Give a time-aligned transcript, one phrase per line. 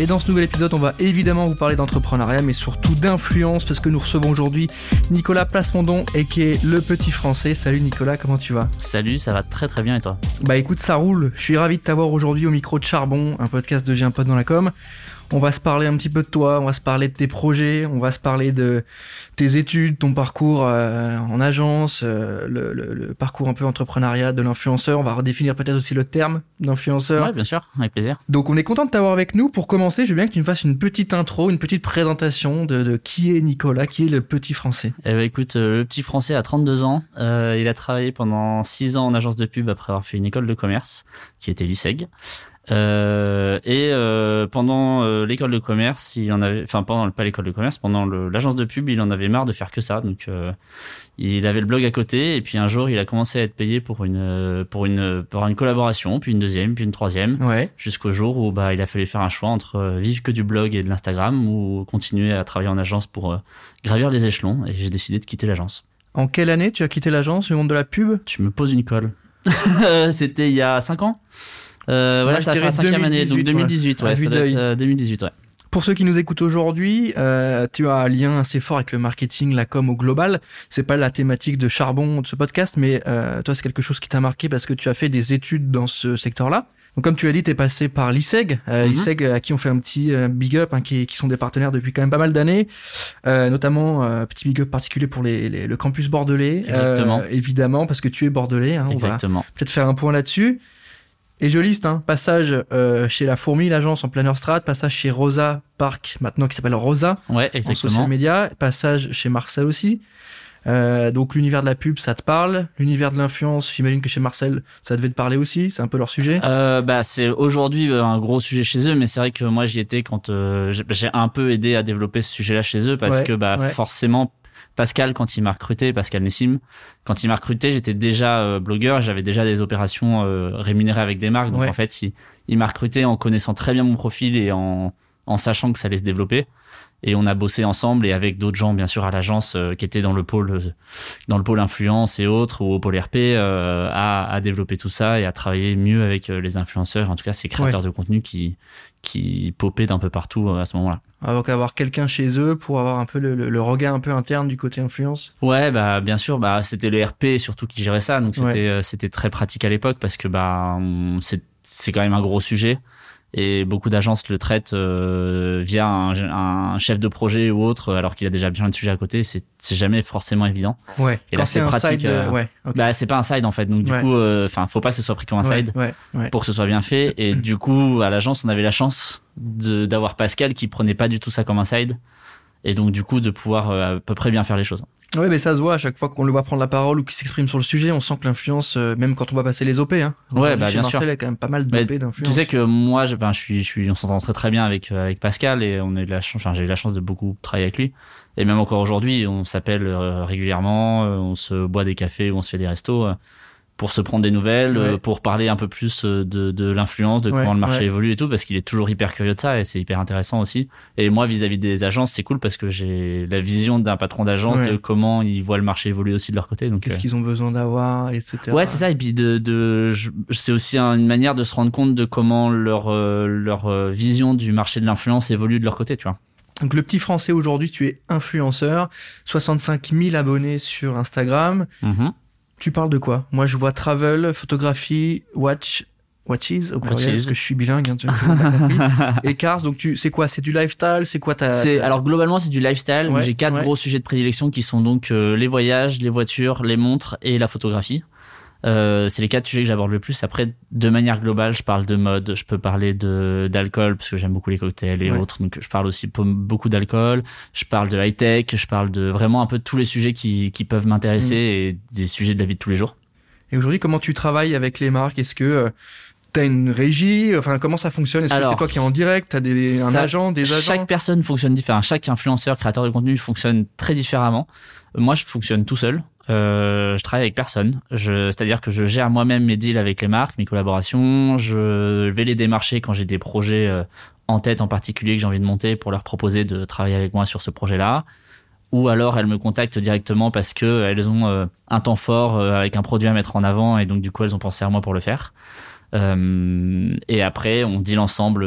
[0.00, 3.78] Et dans ce nouvel épisode, on va évidemment vous parler d'entrepreneuriat, mais surtout d'influence, parce
[3.78, 4.68] que nous recevons aujourd'hui
[5.10, 7.54] Nicolas Plasmondon, et qui est le petit français.
[7.54, 8.66] Salut Nicolas, comment tu vas?
[8.80, 10.18] Salut, ça va très très bien et toi?
[10.42, 11.30] Bah écoute, ça roule.
[11.36, 14.10] Je suis ravi de t'avoir aujourd'hui au micro de Charbon, un podcast de J'ai un
[14.10, 14.70] pote dans la com.
[15.34, 17.26] On va se parler un petit peu de toi, on va se parler de tes
[17.26, 18.84] projets, on va se parler de
[19.36, 25.00] tes études, ton parcours euh, en agence, euh, le, parcours un peu entrepreneuriat de l'influenceur.
[25.00, 27.26] On va redéfinir peut-être aussi le terme d'influenceur.
[27.26, 28.20] Ouais, bien sûr, avec plaisir.
[28.28, 29.48] Donc on est content de t'avoir avec nous.
[29.48, 32.66] Pour commencer, je veux bien que tu me fasses une petite intro, une petite présentation
[32.66, 34.92] de, qui est Nicolas, qui est le petit français.
[35.06, 37.02] Eh ben écoute, euh, le petit français a 32 ans.
[37.16, 40.46] il a travaillé pendant 6 ans en agence de pub après avoir fait une école
[40.46, 41.06] de commerce
[41.40, 42.06] qui était l'ISEG.
[42.70, 47.44] Euh, et euh, pendant euh, l'école de commerce, il en avait, enfin pendant pas l'école
[47.44, 50.00] de commerce, pendant l'agence de pub, il en avait marre de faire que ça.
[50.00, 50.52] Donc euh,
[51.18, 53.54] il avait le blog à côté et puis un jour il a commencé à être
[53.54, 57.70] payé pour une pour une pour une collaboration, puis une deuxième, puis une troisième, ouais.
[57.76, 60.74] jusqu'au jour où bah il a fallu faire un choix entre vivre que du blog
[60.76, 63.40] et de l'Instagram ou continuer à travailler en agence pour
[63.84, 64.64] gravir les échelons.
[64.66, 65.84] Et j'ai décidé de quitter l'agence.
[66.14, 68.22] En quelle année tu as quitté l'agence, le monde de la pub?
[68.24, 69.12] Tu me poses une colle.
[70.12, 71.20] C'était il y a 5 ans
[71.88, 75.26] euh, voilà, ça fait la cinquième année, donc 2018, ouais, ça doit être 2018, euh,
[75.26, 75.32] ouais.
[75.70, 78.98] Pour ceux qui nous écoutent aujourd'hui, euh, tu as un lien assez fort avec le
[78.98, 80.42] marketing, la com au global.
[80.68, 83.98] C'est pas la thématique de charbon de ce podcast, mais euh, toi c'est quelque chose
[83.98, 86.68] qui t'a marqué parce que tu as fait des études dans ce secteur-là.
[86.96, 88.92] Donc comme tu l'as dit, tu es passé par l'ISEG, euh, mhm.
[88.92, 91.38] l'ISEG à qui on fait un petit euh, big up, hein, qui, qui, sont des
[91.38, 92.68] partenaires depuis quand même pas mal d'années,
[93.26, 97.22] euh, notamment euh, petit big up particulier pour les, les le campus bordelais, Exactement.
[97.30, 98.76] évidemment parce que tu es bordelais.
[98.76, 99.38] Hein, Exactement.
[99.38, 100.60] On va peut-être faire un point là-dessus.
[101.42, 105.10] Et je liste, hein, passage euh, chez La Fourmi, l'agence en Planner Strat, passage chez
[105.10, 107.72] Rosa Park, maintenant qui s'appelle Rosa, ouais, exactement.
[107.72, 110.00] en social media, passage chez Marcel aussi.
[110.68, 112.68] Euh, donc l'univers de la pub, ça te parle.
[112.78, 115.72] L'univers de l'influence, j'imagine que chez Marcel, ça devait te parler aussi.
[115.72, 116.40] C'est un peu leur sujet.
[116.44, 119.66] Euh, bah c'est aujourd'hui euh, un gros sujet chez eux, mais c'est vrai que moi
[119.66, 123.22] j'y étais quand euh, j'ai un peu aidé à développer ce sujet-là chez eux parce
[123.22, 124.32] que bah forcément
[124.76, 126.58] Pascal, quand il m'a recruté, Pascal Nessim,
[127.04, 131.18] quand il m'a recruté, j'étais déjà euh, blogueur, j'avais déjà des opérations euh, rémunérées avec
[131.18, 131.50] des marques.
[131.50, 132.12] Donc en fait, il,
[132.48, 134.92] il m'a recruté en connaissant très bien mon profil et en,
[135.26, 136.46] en sachant que ça allait se développer.
[137.04, 139.84] Et on a bossé ensemble et avec d'autres gens, bien sûr, à l'agence euh, qui
[139.84, 140.74] étaient dans le pôle,
[141.26, 145.18] dans le pôle influence et autres, ou au pôle RP, à, à développer tout ça
[145.20, 148.56] et à travailler mieux avec les influenceurs, en tout cas ces créateurs de contenu qui,
[149.02, 151.00] qui popaient d'un peu partout à ce moment-là.
[151.26, 154.48] Donc avoir quelqu'un chez eux pour avoir un peu le, le, regard un peu interne
[154.48, 155.34] du côté influence.
[155.40, 158.82] Ouais, bah bien sûr, bah c'était le RP surtout qui gérait ça, donc c'était euh,
[158.82, 160.78] c'était très pratique à l'époque parce que bah
[161.20, 162.78] c'est c'est quand même un gros sujet
[163.34, 168.14] et beaucoup d'agences le traitent euh, via un, un, chef de projet ou autre alors
[168.14, 169.24] qu'il a déjà bien de sujets à côté.
[169.24, 170.76] C'est c'est jamais forcément évident.
[170.98, 171.18] Ouais.
[171.30, 173.66] Et là c'est pratique euh, ouais, bah c'est pas un side en fait.
[173.66, 175.72] Donc du coup enfin faut pas que ce soit pris comme un side
[176.30, 177.14] pour que ce soit bien fait.
[177.16, 181.20] Et du coup à l'agence on avait la chance d'avoir Pascal qui prenait pas du
[181.20, 181.96] tout ça comme un side.
[182.64, 184.84] Et donc du coup de pouvoir euh, à peu près bien faire les choses.
[185.16, 187.04] Oui, mais ça se voit à chaque fois qu'on le voit prendre la parole ou
[187.04, 189.64] qu'il s'exprime sur le sujet, on sent que l'influence, euh, même quand on va passer
[189.64, 190.14] les OP, hein.
[190.32, 191.10] Ouais, bah, bien Marcel, sûr.
[191.10, 192.28] A quand même pas mal d'OP d'influence.
[192.28, 194.64] Tu sais que moi, je, ben, je suis, je suis, on s'entend très très bien
[194.64, 196.94] avec euh, avec Pascal et on a eu la chance, enfin, j'ai eu la chance
[196.94, 197.92] de beaucoup travailler avec lui.
[198.38, 202.58] Et même encore aujourd'hui, on s'appelle régulièrement, on se boit des cafés, on se fait
[202.58, 203.06] des restos
[203.82, 207.20] pour se prendre des nouvelles, euh, pour parler un peu plus euh, de, de l'influence,
[207.20, 209.58] de comment le marché évolue et tout, parce qu'il est toujours hyper curieux de ça
[209.58, 210.68] et c'est hyper intéressant aussi.
[210.98, 214.58] Et moi, vis-à-vis des agences, c'est cool parce que j'ai la vision d'un patron d'agence
[214.70, 216.70] de comment ils voient le marché évoluer aussi de leur côté.
[216.80, 218.52] Qu'est-ce euh, qu'ils ont besoin d'avoir, etc.
[218.52, 218.88] Ouais, c'est ça.
[218.88, 219.92] Et puis de, de
[220.30, 224.80] c'est aussi une manière de se rendre compte de comment leur leur vision du marché
[224.80, 226.20] de l'influence évolue de leur côté, tu vois.
[226.60, 228.90] Donc le petit français aujourd'hui, tu es influenceur,
[229.24, 231.66] 65 000 abonnés sur Instagram.
[231.82, 232.12] Mm-hmm.
[232.62, 233.26] Tu parles de quoi?
[233.32, 235.84] Moi, je vois travel, photographie, watch,
[236.26, 238.06] watches au pluriel, parce que je suis bilingue, hein, tu
[239.28, 239.62] et cars.
[239.62, 240.28] Donc, tu, c'est quoi?
[240.28, 241.00] C'est du lifestyle?
[241.02, 243.08] C'est quoi ta, C'est alors globalement, c'est du lifestyle.
[243.10, 243.62] Ouais, J'ai quatre ouais.
[243.62, 247.36] gros sujets de prédilection qui sont donc euh, les voyages, les voitures, les montres et
[247.36, 248.04] la photographie.
[248.64, 250.22] Euh, c'est les quatre sujets que j'aborde le plus.
[250.22, 254.16] Après, de manière globale, je parle de mode, je peux parler de d'alcool parce que
[254.16, 255.18] j'aime beaucoup les cocktails et ouais.
[255.18, 255.42] autres.
[255.42, 257.22] Donc, je parle aussi beaucoup d'alcool.
[257.52, 258.46] Je parle de high tech.
[258.54, 261.38] Je parle de vraiment un peu de tous les sujets qui, qui peuvent m'intéresser mmh.
[261.38, 262.96] et des sujets de la vie de tous les jours.
[263.50, 265.18] Et aujourd'hui, comment tu travailles avec les marques?
[265.18, 265.70] Est-ce que euh,
[266.32, 267.36] T'as une régie?
[267.36, 268.24] Enfin, comment ça fonctionne?
[268.24, 269.28] Est-ce que c'est toi qui es en direct?
[269.28, 270.62] T'as des, un agent, des agents?
[270.62, 271.82] Chaque personne fonctionne différemment.
[271.82, 274.46] Chaque influenceur, créateur de contenu fonctionne très différemment.
[274.96, 276.02] Moi, je fonctionne tout seul.
[276.30, 277.80] Euh, je travaille avec personne.
[277.90, 281.38] C'est-à-dire que je gère moi-même mes deals avec les marques, mes collaborations.
[281.38, 283.84] Je vais les démarcher quand j'ai des projets euh,
[284.28, 287.14] en tête en particulier que j'ai envie de monter pour leur proposer de travailler avec
[287.14, 288.04] moi sur ce projet-là.
[288.70, 292.76] Ou alors elles me contactent directement parce que elles ont euh, un temps fort avec
[292.76, 294.80] un produit à mettre en avant et donc du coup elles ont pensé à moi
[294.80, 295.34] pour le faire.
[295.94, 298.46] et après on deal ensemble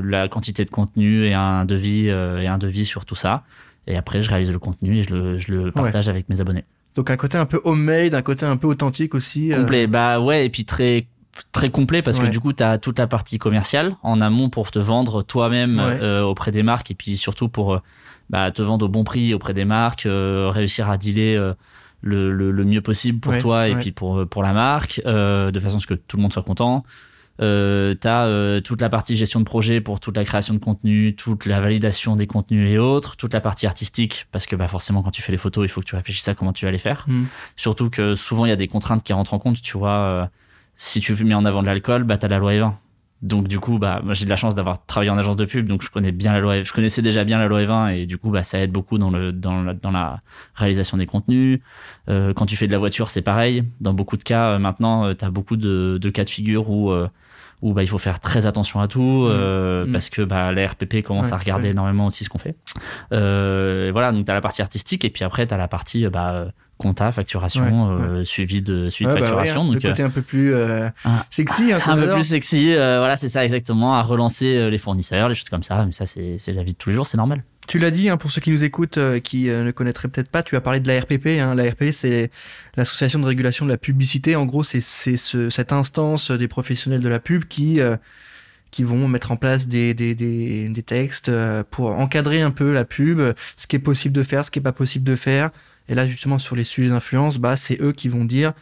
[0.00, 3.42] la quantité de contenu et un devis et un devis sur tout ça.
[3.86, 6.64] Et après, je réalise le contenu et je le, je le partage avec mes abonnés.
[6.94, 9.52] Donc un côté un peu homemade, un côté un peu authentique aussi.
[9.52, 9.58] Euh.
[9.58, 11.06] Complet, bah ouais, et puis très
[11.50, 14.70] très complet parce que du coup tu as toute la partie commerciale en amont pour
[14.70, 17.78] te vendre toi-même euh, auprès des marques et puis surtout pour euh,
[18.30, 21.34] bah, te vendre au bon prix auprès des marques, réussir à dealer
[22.02, 25.78] le, le, le, mieux possible pour toi et puis pour pour la marque de façon
[25.78, 26.84] à ce que tout le monde soit content.
[27.40, 30.58] Euh, tu as euh, toute la partie gestion de projet pour toute la création de
[30.58, 34.68] contenu, toute la validation des contenus et autres, toute la partie artistique, parce que bah,
[34.68, 36.70] forcément quand tu fais les photos, il faut que tu réfléchisses à comment tu vas
[36.70, 37.04] les faire.
[37.08, 37.24] Mm.
[37.56, 39.90] Surtout que souvent il y a des contraintes qui rentrent en compte, tu vois.
[39.90, 40.26] Euh,
[40.76, 42.72] si tu mets en avant de l'alcool, bah, tu as la loi E20.
[43.22, 45.82] Donc du coup, bah, j'ai de la chance d'avoir travaillé en agence de pub, donc
[45.82, 46.62] je connais bien la loi.
[46.62, 49.10] Je connaissais déjà bien la loi E20 et du coup, bah, ça aide beaucoup dans
[49.10, 50.20] le dans la, dans la
[50.54, 51.60] réalisation des contenus.
[52.08, 53.64] Euh, quand tu fais de la voiture, c'est pareil.
[53.80, 56.92] Dans beaucoup de cas, maintenant, tu as beaucoup de, de, cas de figure où
[57.64, 59.30] où bah, il faut faire très attention à tout mmh.
[59.30, 59.92] Euh, mmh.
[59.92, 62.54] parce que bah, la RPP commence à regarder énormément aussi ce qu'on fait.
[63.12, 66.06] Euh, voilà, donc tu as la partie artistique et puis après tu as la partie
[66.08, 69.62] bah, compta, facturation, euh, suivi de suivi de bah facturation.
[69.62, 70.54] Hein, donc, le côté un peu plus
[71.30, 71.72] sexy.
[71.72, 75.48] Hein, un peu plus sexy, voilà, c'est ça exactement, à relancer les fournisseurs, les choses
[75.48, 75.86] comme ça.
[75.86, 77.42] Mais ça, c'est la vie de tous les jours, c'est normal.
[77.66, 80.30] Tu l'as dit, hein, pour ceux qui nous écoutent, euh, qui euh, ne connaîtraient peut-être
[80.30, 81.26] pas, tu as parlé de la RPP.
[81.40, 81.54] Hein.
[81.54, 82.30] La RPP, c'est
[82.76, 84.36] l'association de régulation de la publicité.
[84.36, 87.96] En gros, c'est ce, cette instance des professionnels de la pub qui euh,
[88.70, 91.30] qui vont mettre en place des, des, des, des, textes
[91.70, 93.20] pour encadrer un peu la pub,
[93.56, 95.50] ce qui est possible de faire, ce qui est pas possible de faire.
[95.88, 98.52] Et là, justement, sur les sujets d'influence, bah, c'est eux qui vont dire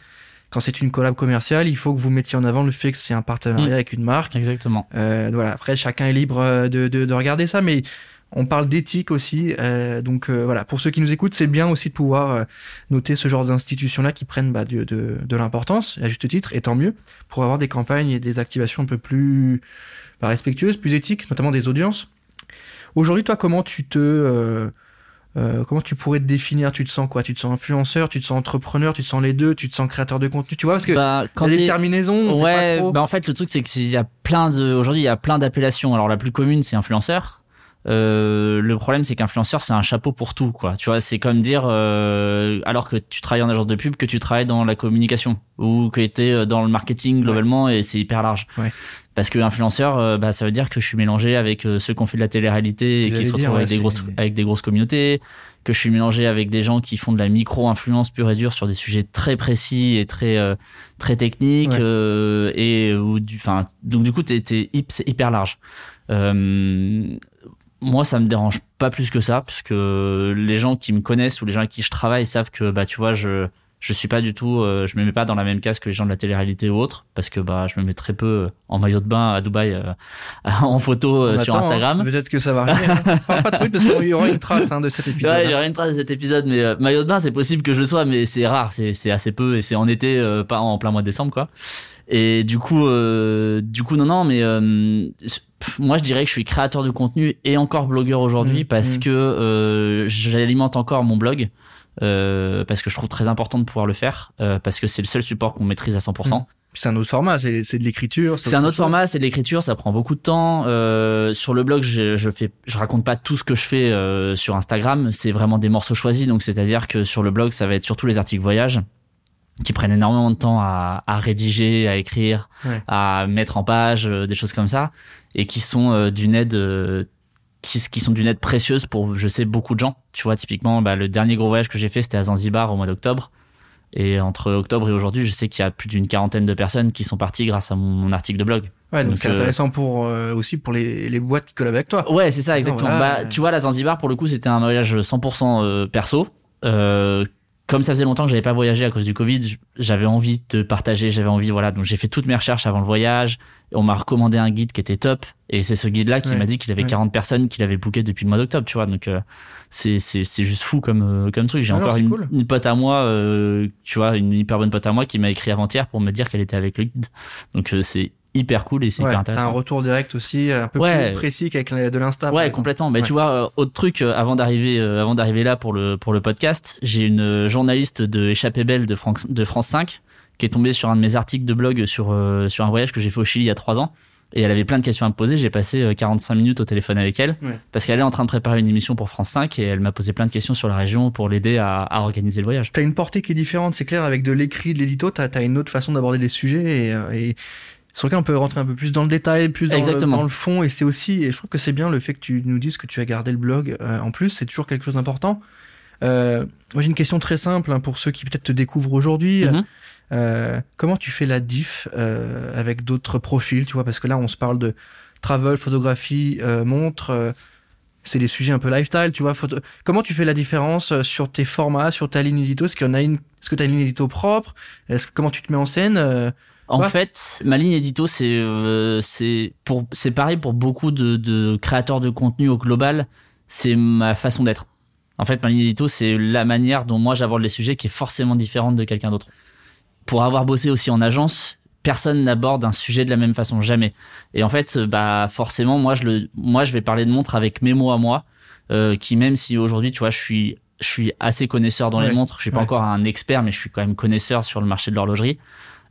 [0.51, 2.97] quand c'est une collab commerciale, il faut que vous mettiez en avant le fait que
[2.99, 3.73] c'est un partenariat mmh.
[3.73, 4.35] avec une marque.
[4.35, 4.87] Exactement.
[4.93, 5.51] voilà.
[5.51, 7.81] Après, chacun est libre de, de, de regarder ça, mais
[8.35, 10.65] on parle d'éthique aussi, euh, donc euh, voilà.
[10.65, 12.43] Pour ceux qui nous écoutent, c'est bien aussi de pouvoir euh,
[12.89, 16.75] noter ce genre d'institutions-là qui prennent bah, de, de, l'importance, à juste titre, et tant
[16.75, 16.95] mieux,
[17.29, 19.61] pour avoir des campagnes et des activations un peu plus
[20.19, 22.09] bah, respectueuses, plus éthiques, notamment des audiences.
[22.95, 24.71] Aujourd'hui, toi, comment tu te
[25.35, 26.71] comment tu pourrais te définir?
[26.71, 27.23] Tu te sens quoi?
[27.23, 28.07] Tu te sens influenceur?
[28.07, 28.93] Tu te sens entrepreneur?
[28.93, 29.55] Tu te sens les deux?
[29.55, 30.55] Tu te sens créateur de contenu?
[30.55, 32.39] Tu vois parce que bah, quand y a des terminaisons.
[32.39, 32.79] Ouais.
[32.93, 34.73] Bah en fait, le truc c'est qu'il y a plein de.
[34.73, 35.93] Aujourd'hui, il y a plein d'appellations.
[35.95, 37.42] Alors la plus commune, c'est influenceur.
[37.87, 40.75] Euh, le problème, c'est qu'influenceur, c'est un chapeau pour tout, quoi.
[40.77, 44.05] Tu vois, c'est comme dire, euh, alors que tu travailles en agence de pub, que
[44.05, 47.83] tu travailles dans la communication ou que tu es euh, dans le marketing globalement et
[47.83, 48.47] c'est hyper large.
[48.57, 48.71] Ouais.
[49.15, 52.01] Parce que influenceur, euh, bah, ça veut dire que je suis mélangé avec ceux qui
[52.01, 54.63] ont fait de la télé-réalité et qui se retrouvent avec, des grosses, avec des grosses
[54.63, 55.21] communautés,
[55.63, 58.53] que je suis mélangé avec des gens qui font de la micro-influence pure et dure
[58.53, 60.37] sur des sujets très précis et très,
[60.97, 61.73] très techniques.
[61.73, 65.59] et ou du, enfin, donc du coup, t'es, t'es, c'est hyper large.
[66.09, 67.17] Euh,
[67.83, 71.41] moi, ça me dérange pas plus que ça, parce que les gens qui me connaissent
[71.41, 73.47] ou les gens avec qui je travaille savent que, bah, tu vois, je
[73.83, 75.89] je suis pas du tout, euh, je me mets pas dans la même case que
[75.89, 78.25] les gens de la télé-réalité ou autres, parce que bah, je me mets très peu
[78.25, 79.81] euh, en maillot de bain à Dubaï euh,
[80.61, 81.99] en photo sur Instagram.
[81.99, 82.85] Hein, peut-être que ça va arriver.
[82.87, 83.17] Hein.
[83.41, 85.31] pas de truc parce qu'il y aura une trace hein, de cet épisode.
[85.31, 87.61] Ouais, il y aura une trace de cet épisode, mais maillot de bain, c'est possible
[87.61, 90.61] que je le sois, mais c'est rare, c'est assez peu et c'est en été, pas
[90.61, 91.49] en plein mois de décembre, quoi.
[92.07, 92.87] Et du coup,
[93.61, 94.41] du coup, non, non, mais
[95.79, 98.97] moi je dirais que je suis créateur de contenu et encore blogueur aujourd'hui mmh, parce
[98.97, 98.99] mmh.
[98.99, 101.49] que euh, j'alimente encore mon blog
[102.01, 105.01] euh, parce que je trouve très important de pouvoir le faire euh, parce que c'est
[105.01, 106.39] le seul support qu'on maîtrise à 100%.
[106.39, 106.45] Mmh.
[106.73, 108.39] C'est un autre format, c'est de l'écriture.
[108.39, 110.63] C'est un autre format, c'est de l'écriture, ça prend beaucoup de temps.
[110.65, 113.91] Euh, sur le blog, je, je fais, je raconte pas tout ce que je fais
[113.91, 115.11] euh, sur Instagram.
[115.11, 118.07] C'est vraiment des morceaux choisis, donc c'est-à-dire que sur le blog, ça va être surtout
[118.07, 118.81] les articles voyage
[119.63, 122.49] qui prennent énormément de temps à, à rédiger, à écrire,
[122.87, 124.91] à mettre en page, euh, des choses comme ça
[125.35, 127.05] et qui sont euh, d'une aide euh,
[127.61, 129.95] qui, qui, sont d'une aide précieuse pour je sais beaucoup de gens.
[130.11, 132.75] Tu vois typiquement bah, le dernier gros voyage que j'ai fait c'était à Zanzibar au
[132.75, 133.31] mois d'octobre.
[133.95, 136.91] Et entre octobre et aujourd'hui je sais qu'il y a plus d'une quarantaine de personnes
[136.91, 138.71] qui sont parties grâce à mon, article de blog.
[138.91, 139.99] Ouais donc, c'est euh, intéressant pour
[140.35, 142.11] aussi pour les, les boîtes qui collabent avec toi.
[142.11, 142.97] Ouais c'est ça exactement.
[142.97, 146.27] bah tu vois la Zanzibar pour le coup c'était un voyage 100% perso
[147.65, 150.63] comme ça faisait longtemps que j'avais pas voyagé à cause du Covid, j'avais envie de
[150.63, 151.71] partager, j'avais envie, voilà.
[151.71, 153.39] Donc j'ai fait toutes mes recherches avant le voyage.
[153.73, 155.25] On m'a recommandé un guide qui était top.
[155.49, 158.25] Et c'est ce guide-là qui m'a dit qu'il avait 40 personnes qu'il avait booké depuis
[158.25, 158.85] le mois d'octobre, tu vois.
[158.85, 159.21] Donc euh,
[159.69, 161.63] c'est, c'est, c'est juste fou comme, euh, comme truc.
[161.63, 165.05] J'ai encore une, pote à moi, euh, tu vois, une hyper bonne pote à moi
[165.05, 167.05] qui m'a écrit avant-hier pour me dire qu'elle était avec le guide.
[167.53, 169.45] Donc c'est hyper cool et c'est hyper intéressant.
[169.45, 172.33] T'as un retour direct aussi, un peu plus précis qu'avec de l'Insta.
[172.33, 172.89] Ouais, complètement.
[172.89, 176.77] Mais tu vois, autre truc, avant d'arriver, avant d'arriver là pour le, pour le podcast,
[176.81, 180.01] j'ai une journaliste de Échappée Belle de France, de France 5
[180.39, 182.05] qui est tombée sur un de mes articles de blog sur,
[182.49, 183.93] sur un voyage que j'ai fait au Chili il y a trois ans
[184.33, 185.37] et elle avait plein de questions à me poser.
[185.37, 187.35] J'ai passé 45 euh, minutes au téléphone avec elle
[187.71, 189.91] parce qu'elle est en train de préparer une émission pour France 5 et elle m'a
[189.91, 192.71] posé plein de questions sur la région pour l'aider à, organiser le voyage.
[192.71, 195.21] Tu as une portée qui est différente, c'est clair, avec de l'écrit, de l'édito, tu
[195.21, 197.33] as, une autre façon d'aborder les sujets et, euh,
[197.93, 200.23] sur lequel on peut rentrer un peu plus dans le détail, plus dans, le, dans
[200.23, 200.63] le, fond.
[200.63, 202.77] Et c'est aussi, et je trouve que c'est bien le fait que tu nous dises
[202.77, 203.77] que tu as gardé le blog.
[203.81, 205.41] Euh, en plus, c'est toujours quelque chose d'important.
[206.01, 206.47] moi,
[206.77, 209.45] j'ai une question très simple hein, pour ceux qui peut-être te découvrent aujourd'hui.
[209.45, 209.63] Mm-hmm.
[210.13, 213.83] Euh, comment tu fais la diff euh, avec d'autres profils, tu vois?
[213.83, 214.75] Parce que là, on se parle de
[215.21, 217.33] travel, photographie, euh, montre.
[218.03, 219.33] c'est des sujets un peu lifestyle, tu vois?
[219.83, 222.65] Comment tu fais la différence sur tes formats, sur ta ligne édito?
[222.65, 224.53] Est-ce qu'il y en a une Est-ce que tu as une ligne édito propre?
[224.89, 226.33] Est-ce comment tu te mets en scène
[226.67, 228.41] en fait, ma ligne édito, c'est
[229.01, 233.07] c'est pareil pour beaucoup de, de, créateurs de contenu au global.
[233.47, 234.65] C'est ma façon d'être.
[235.17, 237.91] En fait, ma ligne édito, c'est la manière dont moi j'aborde les sujets qui est
[237.91, 239.27] forcément différente de quelqu'un d'autre
[240.05, 243.91] pour avoir bossé aussi en agence, personne n'aborde un sujet de la même façon, jamais.
[244.33, 247.61] Et en fait, bah forcément, moi je le, moi je vais parler de montres avec
[247.61, 248.25] mes mots à moi,
[248.71, 252.11] euh, qui même si aujourd'hui, tu vois, je suis, je suis assez connaisseur dans les
[252.11, 254.67] montres, je suis pas encore un expert, mais je suis quand même connaisseur sur le
[254.67, 255.39] marché de l'horlogerie.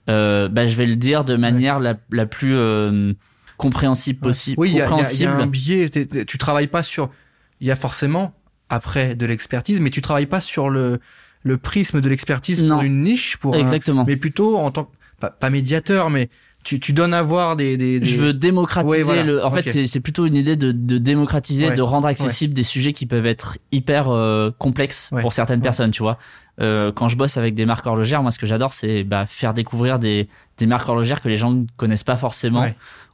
[0.09, 3.13] Euh, bah je vais le dire de manière la, la plus euh,
[3.57, 4.59] compréhensible possible.
[4.59, 5.89] Oui, il y, y, a un biais.
[6.27, 7.11] Tu travailles pas sur.
[7.61, 8.35] Il y a forcément
[8.69, 10.99] après de l'expertise, mais tu travailles pas sur le
[11.45, 14.05] le prisme de l'expertise pour une niche, pour Exactement.
[14.07, 14.91] mais plutôt en tant que
[15.29, 16.31] pas, médiateur, mais
[16.63, 19.45] tu, tu donnes à voir des, des, Je veux démocratiser le.
[19.45, 23.07] En fait, c'est plutôt une idée de, de démocratiser, de rendre accessible des sujets qui
[23.07, 26.19] peuvent être hyper euh, complexes pour certaines personnes, tu vois.
[26.61, 29.55] Euh, quand je bosse avec des marques horlogères, moi, ce que j'adore, c'est bah, faire
[29.55, 30.29] découvrir des,
[30.59, 32.67] des marques horlogères que les gens ne connaissent pas forcément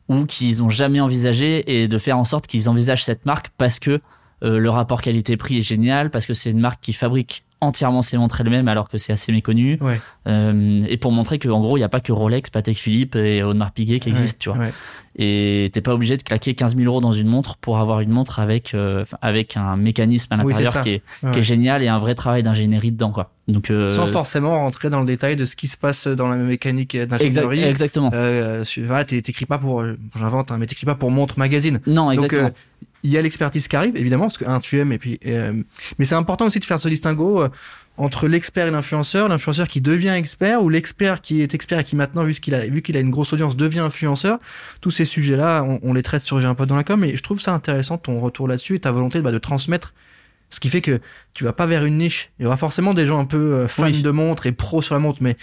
[0.08, 3.78] ou qu'ils ont jamais envisagé et de faire en sorte qu'ils envisagent cette marque parce
[3.78, 4.00] que
[4.42, 8.16] euh, le rapport qualité-prix est génial, parce que c'est une marque qui fabrique entièrement ses
[8.16, 9.78] montres elles-mêmes alors que c'est assez méconnu.
[10.26, 13.42] Euh, et pour montrer qu'en gros, il n'y a pas que Rolex, Patek Philippe et
[13.42, 14.68] Audemars Piguet qui existent, tu vois.
[15.20, 18.10] Et t'es pas obligé de claquer 15 000 euros dans une montre pour avoir une
[18.10, 21.98] montre avec, euh, avec un mécanisme à l'intérieur qui, est, qui est génial et un
[21.98, 23.32] vrai travail d'ingénierie dedans, quoi.
[23.48, 26.36] Donc, euh, Sans forcément rentrer dans le détail de ce qui se passe dans la
[26.36, 27.64] mécanique d'ingénierie.
[27.64, 28.10] exactement.
[28.14, 29.82] Euh, voilà, t'écris pas pour,
[30.16, 31.80] j'invente, hein, mais t'écris pas pour montre magazine.
[31.86, 32.50] Non, exactement
[33.02, 35.52] il y a l'expertise qui arrive, évidemment, parce que un, tu aimes, et puis, euh,
[35.98, 37.48] mais c'est important aussi de faire ce distinguo euh,
[37.96, 41.96] entre l'expert et l'influenceur, l'influenceur qui devient expert ou l'expert qui est expert et qui
[41.96, 44.38] maintenant, vu qu'il a, vu qu'il a une grosse audience, devient influenceur.
[44.80, 47.22] Tous ces sujets-là, on, les traite sur J'ai un pote dans la com, et je
[47.22, 49.94] trouve ça intéressant ton retour là-dessus et ta volonté bah, de transmettre.
[50.50, 51.00] Ce qui fait que
[51.34, 52.30] tu vas pas vers une niche.
[52.38, 54.94] Il y aura forcément des gens un peu euh, fans de montres et pros sur
[54.94, 55.36] la montre, mais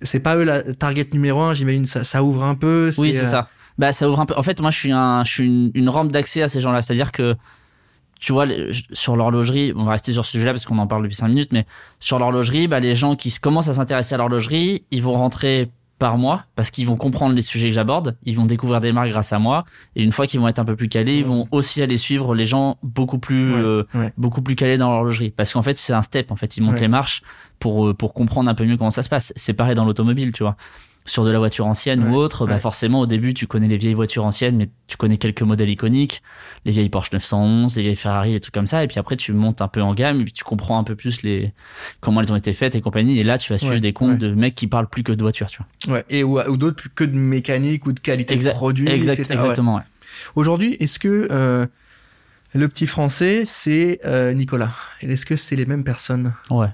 [0.00, 1.54] c'est pas eux la target numéro un.
[1.54, 2.92] J'imagine ça, ça ouvre un peu.
[2.98, 4.34] Oui, c'est ça bah ça ouvre un peu.
[4.36, 6.82] En fait, moi, je suis un, je suis une, rampe d'accès à ces gens-là.
[6.82, 7.36] C'est-à-dire que,
[8.20, 8.46] tu vois,
[8.92, 11.52] sur l'horlogerie, on va rester sur ce sujet-là parce qu'on en parle depuis 5 minutes,
[11.52, 11.64] mais
[12.00, 16.16] sur l'horlogerie, bah, les gens qui commencent à s'intéresser à l'horlogerie, ils vont rentrer par
[16.16, 19.32] moi parce qu'ils vont comprendre les sujets que j'aborde, ils vont découvrir des marques grâce
[19.32, 19.64] à moi.
[19.96, 22.34] Et une fois qu'ils vont être un peu plus calés, ils vont aussi aller suivre
[22.34, 23.84] les gens beaucoup plus euh,
[24.16, 25.30] beaucoup plus calés dans l'horlogerie.
[25.30, 27.22] Parce qu'en fait, c'est un step en fait, ils montent les marches
[27.58, 29.32] pour euh, pour comprendre un peu mieux comment ça se passe.
[29.36, 30.56] C'est pareil dans l'automobile, tu vois
[31.08, 33.94] sur de la voiture ancienne ou autre, bah forcément au début tu connais les vieilles
[33.94, 36.22] voitures anciennes, mais tu connais quelques modèles iconiques,
[36.64, 39.32] les vieilles Porsche 911, les vieilles Ferrari, les trucs comme ça, et puis après tu
[39.32, 41.52] montes un peu en gamme, et puis tu comprends un peu plus les
[42.00, 44.34] comment elles ont été faites et compagnie, et là tu vas suivre des comptes de
[44.34, 45.96] mecs qui parlent plus que de voitures, tu vois.
[45.96, 49.82] Ouais, et ou, d'autres plus que de mécanique ou de qualité de produit, exact, Exactement.
[50.34, 51.66] Aujourd'hui, est-ce que euh,
[52.54, 54.72] le petit français c'est euh, Nicolas?
[55.00, 56.34] Est-ce que c'est les mêmes personnes?
[56.50, 56.68] Ouais.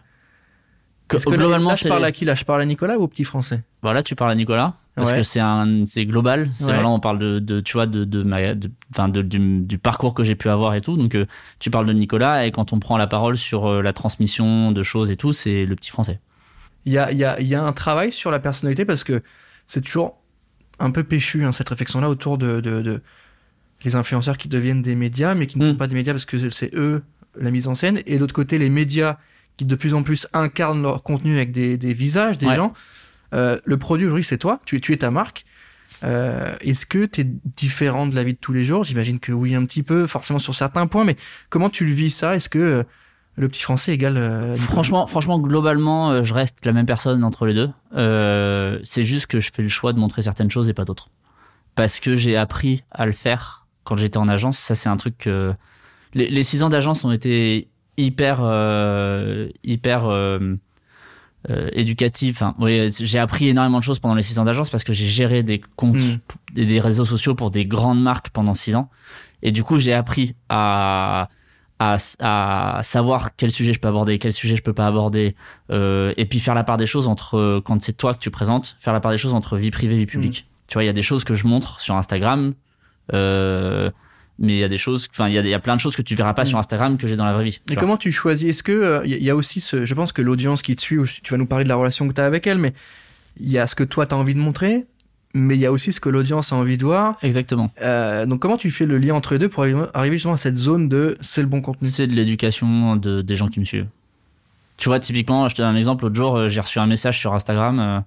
[1.18, 2.24] Que, globalement, là, je parle à qui?
[2.24, 3.62] Là, je parle à Nicolas ou au petit français?
[3.82, 6.48] Voilà, tu parles à Nicolas parce que c'est un, c'est global.
[6.56, 8.70] C'est vraiment, on parle de, de, tu vois, de, de, ma, de,
[9.08, 10.96] de du, du, parcours que j'ai pu avoir et tout.
[10.96, 11.26] Donc, euh,
[11.58, 14.82] tu parles de Nicolas et quand on prend la parole sur euh, la transmission de
[14.82, 16.20] choses et tout, c'est le petit français.
[16.86, 19.04] Il y a, il y a, il y a un travail sur la personnalité parce
[19.04, 19.22] que
[19.66, 20.18] c'est toujours
[20.78, 23.00] un peu péchu hein, cette réflexion-là autour de, de, de,
[23.84, 25.76] les influenceurs qui deviennent des médias, mais qui ne sont mm.
[25.76, 27.02] pas des médias parce que c'est eux
[27.38, 29.18] la mise en scène, et d'autre côté les médias
[29.56, 32.72] qui de plus en plus incarnent leur contenu avec des, des visages des gens.
[33.34, 35.44] Euh, le produit aujourd'hui, c'est toi, tu, tu es ta marque.
[36.02, 38.84] Euh, Est-ce que tu es différent de la vie de tous les jours?
[38.84, 41.16] J'imagine que oui, un petit peu, forcément sur certains points, mais
[41.50, 42.36] comment tu le vis ça?
[42.36, 42.82] Est-ce que euh,
[43.36, 47.46] le petit français égale euh, Franchement, franchement, globalement, euh, je reste la même personne entre
[47.46, 47.70] les deux.
[48.84, 51.10] c'est juste que je fais le choix de montrer certaines choses et pas d'autres.
[51.74, 54.58] Parce que j'ai appris à le faire quand j'étais en agence.
[54.58, 55.52] Ça, c'est un truc que...
[56.12, 57.66] Les, les six ans d'agence ont été
[57.96, 60.56] hyper, euh, hyper euh,
[61.72, 62.36] éducative.
[62.36, 65.06] Enfin, oui, j'ai appris énormément de choses pendant les six ans d'agence parce que j'ai
[65.06, 66.18] géré des comptes mm.
[66.56, 68.88] et des réseaux sociaux pour des grandes marques pendant six ans.
[69.42, 71.28] Et du coup, j'ai appris à,
[71.78, 75.36] à, à, savoir quel sujet je peux aborder, quel sujet je peux pas aborder,
[75.70, 78.76] euh, et puis faire la part des choses entre, quand c'est toi que tu présentes,
[78.80, 80.46] faire la part des choses entre vie privée et vie publique.
[80.48, 80.68] Mm.
[80.68, 82.54] Tu vois, il y a des choses que je montre sur Instagram,
[83.12, 83.90] euh,
[84.38, 86.02] mais il y a des choses, enfin, il y y a, plein de choses que
[86.02, 86.46] tu verras pas mm.
[86.46, 87.60] sur Instagram que j'ai dans la vraie vie.
[87.70, 88.48] Et comment tu choisis?
[88.48, 90.98] Est-ce que il euh, y a aussi ce, je pense que l'audience qui te suit,
[91.22, 92.74] tu vas nous parler de la relation que tu as avec elle, mais
[93.40, 94.86] il y a ce que toi tu as envie de montrer,
[95.34, 97.16] mais il y a aussi ce que l'audience a envie de voir.
[97.22, 97.70] Exactement.
[97.82, 100.56] Euh, donc comment tu fais le lien entre les deux pour arriver justement à cette
[100.56, 101.88] zone de c'est le bon contenu?
[101.88, 103.86] C'est de l'éducation de, des gens qui me suivent.
[104.76, 106.04] Tu vois, typiquement, je te donne un exemple.
[106.04, 108.00] L'autre jour, euh, j'ai reçu un message sur Instagram euh,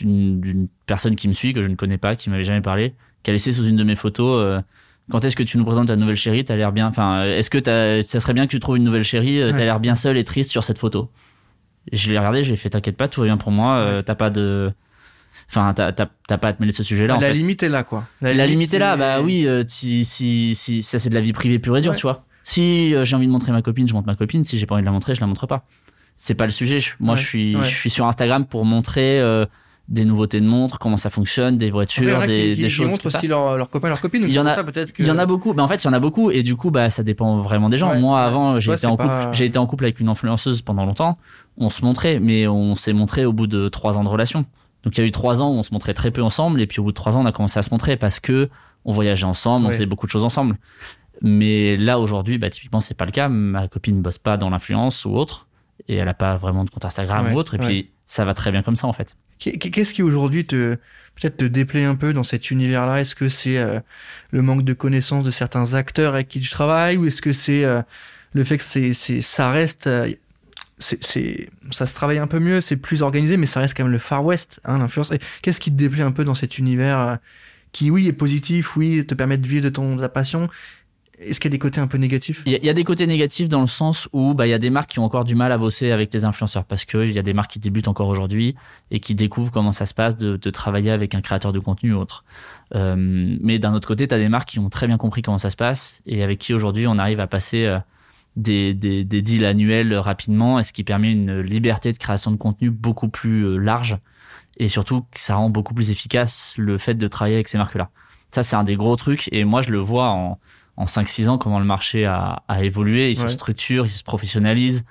[0.00, 3.30] d'une personne qui me suit, que je ne connais pas, qui m'avait jamais parlé, qui
[3.30, 4.60] a laissé sous une de mes photos euh,
[5.12, 6.42] quand est-ce que tu nous présentes ta nouvelle chérie?
[6.42, 6.88] T'as l'air bien.
[6.88, 9.94] Enfin, est-ce que ça serait bien que tu trouves une nouvelle chérie T'as l'air bien
[9.94, 11.10] seul et triste sur cette photo?
[11.90, 14.02] Et je l'ai regardé, j'ai fait t'inquiète pas, tout va bien pour moi.
[14.04, 14.72] T'as pas de
[15.54, 15.92] Enfin, t'as
[16.38, 17.18] pas à te mêler de ce sujet-là.
[17.20, 18.04] La limite est là, quoi.
[18.22, 21.34] La, limite, est là, bah oui, euh, si, si, si, ça c'est de la vie
[21.34, 22.24] privée pure et dure, tu vois.
[22.42, 24.44] Si euh, j'ai envie de montrer ma copine, je montre ma copine.
[24.44, 25.66] Si j'ai pas envie de la montrer, je la montre pas.
[26.16, 26.78] C'est pas le sujet.
[27.00, 29.44] moi, je suis, je suis sur Instagram pour montrer euh,
[29.92, 32.86] des nouveautés de montres, comment ça fonctionne, des voitures, des, des choses.
[32.86, 34.24] Ils montrent aussi leurs leur copains, leurs copines.
[34.26, 35.52] Il y en a, peut-être il y en a beaucoup.
[35.52, 37.68] Mais en fait, il y en a beaucoup, et du coup, bah, ça dépend vraiment
[37.68, 37.94] des gens.
[38.00, 41.18] Moi, avant, j'ai été en couple, j'ai été en couple avec une influenceuse pendant longtemps.
[41.58, 44.46] On se montrait, mais on s'est montré au bout de trois ans de relation.
[44.82, 46.66] Donc il y a eu trois ans où on se montrait très peu ensemble, et
[46.66, 48.48] puis au bout de trois ans, on a commencé à se montrer parce que
[48.84, 50.56] on voyageait ensemble, on faisait beaucoup de choses ensemble.
[51.20, 53.28] Mais là aujourd'hui, bah, typiquement, c'est pas le cas.
[53.28, 55.46] Ma copine ne bosse pas dans l'influence ou autre,
[55.86, 58.50] et elle a pas vraiment de compte Instagram ou autre, et puis ça va très
[58.50, 59.16] bien comme ça en fait.
[59.50, 60.76] Qu'est-ce qui aujourd'hui te
[61.14, 63.00] peut-être te déplaît un peu dans cet univers-là?
[63.00, 63.80] Est-ce que c'est euh,
[64.30, 67.64] le manque de connaissance de certains acteurs avec qui tu travailles, ou est-ce que c'est
[67.64, 67.82] euh,
[68.32, 70.10] le fait que c'est, ça reste euh,
[70.78, 73.92] c'est, ça se travaille un peu mieux, c'est plus organisé, mais ça reste quand même
[73.92, 75.12] le Far West, hein, l'influence.
[75.42, 77.16] Qu'est-ce qui te déplaît un peu dans cet univers euh,
[77.72, 80.48] qui, oui, est positif, oui, te permet de vivre de ton ta passion
[81.24, 82.42] Est-ce qu'il y a des côtés un peu négatifs?
[82.46, 84.70] Il y, a des côtés négatifs dans le sens où bah, il y a des
[84.70, 87.22] marques qui ont encore du mal à bosser avec les influenceurs parce qu'il y a
[87.22, 88.54] des marques qui débutent encore aujourd'hui
[88.90, 91.98] et qui découvrent comment ça se passe de, travailler avec un créateur de contenu ou
[91.98, 92.24] autre.
[92.74, 95.38] Euh, mais d'un autre côté, tu as des marques qui ont très bien compris comment
[95.38, 97.64] ça se passe et avec qui aujourd'hui on arrive à passer.
[97.66, 97.78] Euh,
[98.34, 102.70] des, des, deals annuels rapidement et ce qui permet une liberté de création de contenu
[102.70, 103.98] beaucoup plus euh, large
[104.56, 107.90] et surtout ça rend beaucoup plus efficace le fait de travailler avec ces marques-là.
[108.30, 110.38] Ça, c'est un des gros trucs et moi, je le vois en,
[110.76, 114.84] en 5-6 ans comment le marché a, a évolué, il se structure, il se professionnalise.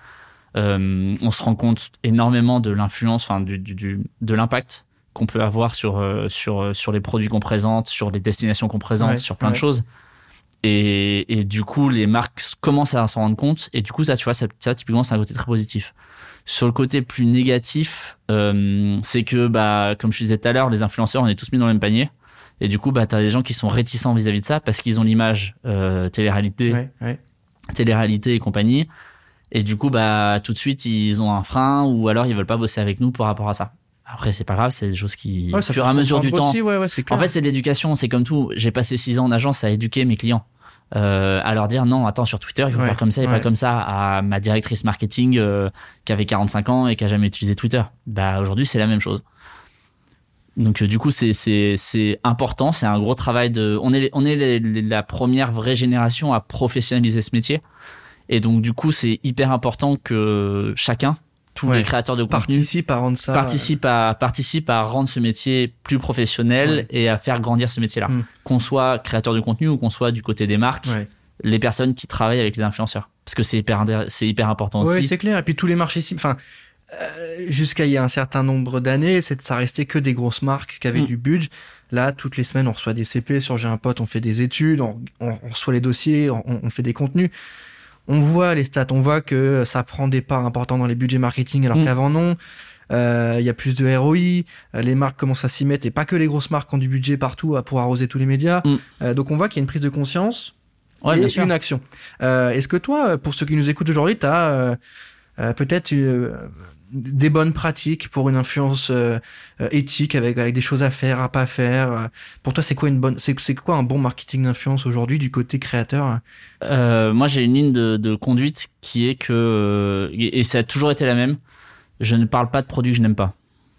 [0.57, 5.41] Euh, on se rend compte énormément de l'influence, enfin du, du, de l'impact qu'on peut
[5.41, 9.37] avoir sur, euh, sur, sur les produits qu'on présente, sur les destinations qu'on présente, sur
[9.37, 9.83] plein de choses.
[10.63, 13.69] Et, et, du coup, les marques commencent à s'en rendre compte.
[13.73, 15.95] Et du coup, ça, tu vois, ça, ça typiquement, c'est un côté très positif.
[16.45, 20.69] Sur le côté plus négatif, euh, c'est que, bah, comme je disais tout à l'heure,
[20.69, 22.09] les influenceurs, on est tous mis dans le même panier.
[22.61, 24.81] Et du coup, bah, tu as des gens qui sont réticents vis-à-vis de ça parce
[24.81, 27.19] qu'ils ont l'image euh, télé-réalité, ouais, ouais.
[27.73, 28.87] télé-réalité et compagnie.
[29.51, 32.45] Et du coup, bah, tout de suite, ils ont un frein ou alors ils veulent
[32.45, 33.73] pas bosser avec nous par rapport à ça.
[34.05, 36.51] Après, c'est pas grave, c'est des choses qui, au fur et à mesure du temps.
[36.51, 38.51] en fait, c'est de l'éducation, c'est comme tout.
[38.55, 40.45] J'ai passé six ans en agence à éduquer mes clients.
[40.93, 43.39] Euh, à leur dire non, attends, sur Twitter, il faut faire comme ça et pas
[43.39, 43.79] comme ça.
[43.79, 45.69] À ma directrice marketing euh,
[46.05, 47.81] qui avait 45 ans et qui a jamais utilisé Twitter.
[48.05, 49.23] Bah, aujourd'hui, c'est la même chose.
[50.57, 52.71] Donc, euh, du coup, c'est, important.
[52.71, 53.77] C'est un gros travail de.
[53.81, 57.61] On est, on est la première vraie génération à professionnaliser ce métier.
[58.29, 61.15] Et donc, du coup, c'est hyper important que chacun,
[61.53, 65.19] tous les créateurs de contenu participent à rendre ça participe à participe à rendre ce
[65.19, 68.07] métier plus professionnel et à faire grandir ce métier-là.
[68.07, 68.23] Hmm.
[68.45, 70.87] Qu'on soit créateur de contenu ou qu'on soit du côté des marques,
[71.43, 74.99] les personnes qui travaillent avec les influenceurs, parce que c'est hyper c'est hyper important aussi.
[74.99, 75.37] Oui, c'est clair.
[75.37, 76.37] Et puis tous les marchés, enfin.
[76.93, 80.77] Euh, jusqu'à il y a un certain nombre d'années, ça restait que des grosses marques
[80.79, 81.05] qui avaient hmm.
[81.05, 81.49] du budget.
[81.91, 84.41] Là, toutes les semaines, on reçoit des CP sur J'ai un pote, on fait des
[84.41, 87.31] études, on, on, reçoit les dossiers, on, on fait des contenus
[88.07, 91.17] on voit les stats, on voit que ça prend des parts importantes dans les budgets
[91.17, 91.85] marketing alors mm.
[91.85, 92.37] qu'avant non.
[92.91, 94.17] Euh, il y a plus de ROI,
[94.75, 96.89] euh, les marques commencent à s'y mettre et pas que les grosses marques ont du
[96.89, 98.61] budget partout pour arroser tous les médias.
[98.65, 98.77] Mm.
[99.01, 100.55] Euh, donc on voit qu'il y a une prise de conscience
[101.05, 101.79] et une action.
[102.19, 104.77] Est-ce que toi, pour ceux qui nous écoutent aujourd'hui, tu as
[105.55, 105.93] peut-être
[106.91, 109.19] des bonnes pratiques pour une influence euh,
[109.61, 112.07] euh, éthique avec avec des choses à faire à pas faire euh.
[112.43, 115.31] pour toi c'est quoi une bonne c'est c'est quoi un bon marketing d'influence aujourd'hui du
[115.31, 116.19] côté créateur?
[116.63, 120.91] Euh, moi j'ai une ligne de, de, conduite qui est que et ça a toujours
[120.91, 121.37] été la même.
[121.99, 123.35] Je ne parle pas de produits que je n'aime pas.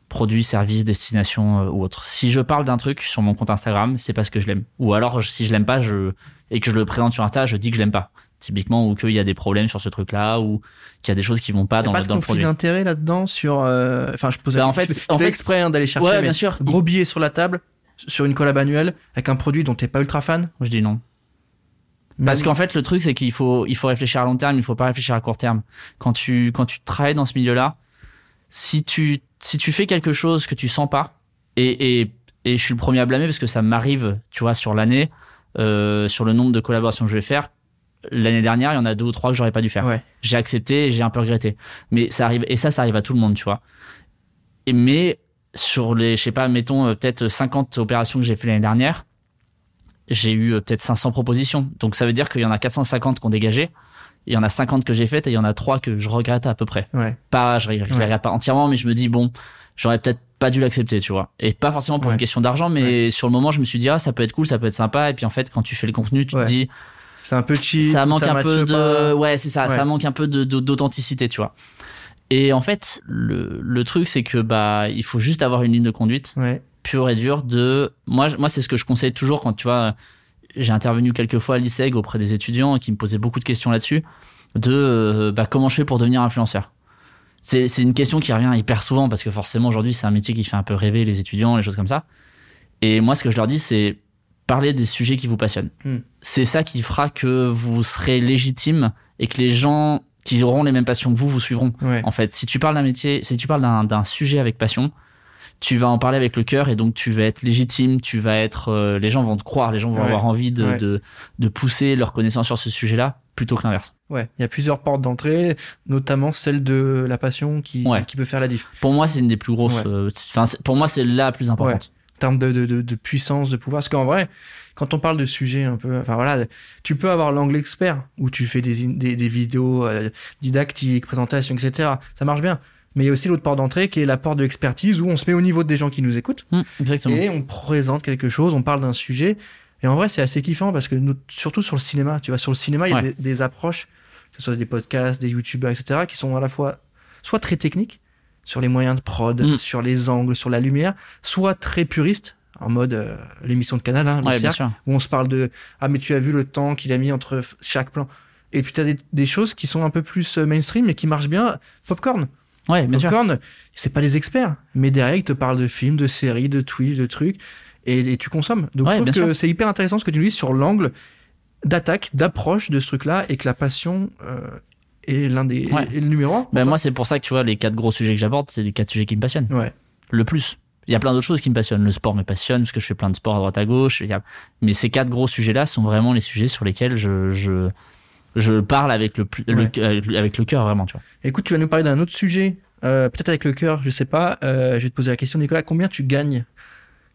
[0.08, 4.12] Produits services destination ou autre si je parle d'un truc sur mon compte Instagram c'est
[4.12, 4.64] parce que je l'aime.
[4.78, 6.12] Ou alors si je l'aime pas je
[6.50, 8.10] et que je le présente sur Insta je dis que je l'aime pas
[8.42, 10.60] typiquement, ou qu'il y a des problèmes sur ce truc-là, ou
[11.02, 12.42] qu'il y a des choses qui vont pas dans, pas le, dans le produit.
[12.42, 13.54] d'intérêt là-dedans sur.
[13.54, 14.54] Enfin, je pose.
[14.54, 16.08] Bah, en fait, en fait, exprès hein, d'aller chercher.
[16.08, 16.58] Ouais, bien sûr.
[16.60, 17.60] Gros billet sur la table
[18.06, 20.48] sur une collab annuelle avec un produit dont t'es pas ultra fan.
[20.60, 21.00] Je dis non.
[22.24, 24.62] Parce qu'en fait, le truc, c'est qu'il faut, il faut réfléchir à long terme, il
[24.62, 25.62] faut pas réfléchir à court terme.
[25.98, 27.76] Quand tu, quand tu travailles dans ce milieu-là,
[28.50, 31.18] si tu, si tu fais quelque chose que tu sens pas,
[31.56, 32.12] et, et,
[32.44, 35.10] et je suis le premier à blâmer parce que ça m'arrive, tu vois, sur l'année,
[35.58, 37.50] euh, sur le nombre de collaborations que je vais faire.
[38.10, 39.86] L'année dernière, il y en a deux ou trois que j'aurais pas dû faire.
[39.86, 40.02] Ouais.
[40.22, 41.56] J'ai accepté et j'ai un peu regretté.
[41.90, 43.60] Mais ça arrive, et ça, ça arrive à tout le monde, tu vois.
[44.66, 45.18] Et, mais
[45.54, 49.06] sur les, je sais pas, mettons euh, peut-être 50 opérations que j'ai fait l'année dernière,
[50.08, 51.68] j'ai eu euh, peut-être 500 propositions.
[51.78, 53.70] Donc ça veut dire qu'il y en a 450 qui ont dégagé.
[54.26, 55.98] Il y en a 50 que j'ai faites et il y en a 3 que
[55.98, 56.88] je regrette à peu près.
[56.94, 57.16] Ouais.
[57.30, 59.32] Pas, je, je regrette pas entièrement, mais je me dis, bon,
[59.76, 61.30] j'aurais peut-être pas dû l'accepter, tu vois.
[61.40, 62.14] Et pas forcément pour Ouais.
[62.14, 64.32] une question d'argent, mais sur le moment, je me suis dit, ah, ça peut être
[64.32, 65.10] cool, ça peut être sympa.
[65.10, 66.44] Et puis en fait, quand tu fais le contenu, tu Ouais.
[66.44, 66.68] te dis,
[67.22, 67.92] C'est un peu cheap.
[67.92, 69.14] ça manque un peu de, pas?
[69.14, 69.76] ouais, c'est ça, Ouais.
[69.76, 71.54] ça manque un peu de- de- d'authenticité, tu vois.
[72.30, 75.82] Et en fait, le, le truc, c'est que, bah, il faut juste avoir une ligne
[75.82, 76.62] de conduite Ouais.
[76.82, 79.94] pure et dure de moi moi c'est ce que je conseille toujours quand tu vois
[80.56, 83.70] j'ai intervenu quelques fois à l'ISEG auprès des étudiants qui me posaient beaucoup de questions
[83.70, 84.02] là-dessus
[84.56, 86.72] de euh, bah, comment je fais pour devenir influenceur?
[87.40, 90.42] C'est une question qui revient hyper souvent parce que forcément aujourd'hui c'est un métier qui
[90.44, 92.04] fait un peu rêver les étudiants les choses comme ça
[92.82, 93.96] et moi ce que je leur dis c'est
[94.52, 95.98] parler des sujets qui vous passionnent Hmm.
[96.20, 100.72] c'est ça qui fera que vous serez légitime et que les gens qui auront les
[100.72, 102.00] mêmes passions que vous vous suivront Ouais.
[102.04, 104.92] en fait, si tu parles d'un métier, si tu parles d'un sujet avec passion,
[105.60, 108.36] tu vas en parler avec le cœur et donc tu vas être légitime, tu vas
[108.36, 110.06] être, euh, les gens vont te croire, les gens vont Ouais.
[110.06, 110.78] avoir envie de, Ouais.
[110.78, 111.00] de,
[111.38, 113.94] de pousser leur connaissance sur ce sujet-là plutôt que l'inverse.
[114.10, 114.28] Ouais.
[114.38, 118.04] Il y a plusieurs portes d'entrée, notamment celle de la passion qui, Ouais.
[118.06, 118.66] qui peut faire la diff.
[118.80, 119.82] Pour moi, c'est une des plus grosses.
[119.86, 120.10] Euh,
[120.64, 121.92] pour moi, c'est la plus importante.
[122.22, 123.78] Termes de, de, de, de puissance, de pouvoir.
[123.80, 124.28] Parce qu'en vrai,
[124.76, 126.44] quand on parle de sujets un peu, enfin voilà,
[126.84, 130.08] tu peux avoir l'angle expert où tu fais des, des, des vidéos euh,
[130.40, 131.94] didactiques, présentations, etc.
[132.14, 132.60] Ça marche bien.
[132.94, 135.08] Mais il y a aussi l'autre porte d'entrée qui est la porte de l'expertise où
[135.08, 137.16] on se met au niveau des gens qui nous écoutent Hum, exactement.
[137.16, 139.36] et on présente quelque chose, on parle d'un sujet.
[139.82, 142.38] Et en vrai, c'est assez kiffant parce que nous, surtout sur le cinéma, tu vois,
[142.38, 143.88] sur le cinéma, il y a des approches,
[144.30, 146.78] que ce soit des podcasts, des youtubeurs, etc., qui sont à la fois
[147.24, 147.98] soit très techniques
[148.44, 149.58] sur les moyens de prod, Mm.
[149.58, 154.06] sur les angles, sur la lumière, soit très puristes en mode euh, l'émission de Canal,
[154.08, 155.50] hein, Ouais, Cercle, où on se parle de
[155.80, 158.08] ah mais tu as vu le temps qu'il a mis entre chaque plan.
[158.52, 160.94] Et puis tu as des, des choses qui sont un peu plus euh, mainstream mais
[160.94, 161.58] qui marchent bien.
[161.86, 162.28] Popcorn.
[162.68, 163.00] Ouais, bien.
[163.00, 163.38] Popcorn,
[163.74, 166.96] c'est pas des experts, mais derrière ils te parlent de films, de séries, de Twitch,
[166.96, 167.38] de trucs,
[167.86, 168.68] et, et tu consommes.
[168.76, 170.92] Donc Ouais, je trouve que c'est hyper intéressant ce que tu nous dis sur l'angle
[171.64, 174.38] d'attaque, d'approche de ce truc-là, et que la passion euh,
[175.06, 175.84] est l'un des Ouais.
[175.94, 176.46] est le numéro.
[176.52, 178.62] Ben, moi, c'est pour ça que tu vois, les quatre gros sujets que j'aborde, c'est
[178.62, 179.48] les quatre sujets qui me passionnent.
[179.50, 179.72] Ouais.
[180.10, 180.58] Le plus.
[180.88, 181.84] Il y a plein d'autres choses qui me passionnent.
[181.84, 184.02] Le sport me passionne parce que je fais plein de sports à droite à gauche.
[184.62, 187.68] Mais ces quatre gros sujets-là sont vraiment les sujets sur lesquels je, je,
[188.34, 189.70] je parle avec le, plus, Ouais.
[189.76, 191.02] le, avec le cœur, vraiment, tu vois.
[191.22, 194.04] Écoute, tu vas nous parler d'un autre sujet, euh, peut-être avec le cœur, je sais
[194.04, 194.38] pas.
[194.42, 196.44] Euh, je vais te poser la question, Nicolas, combien tu gagnes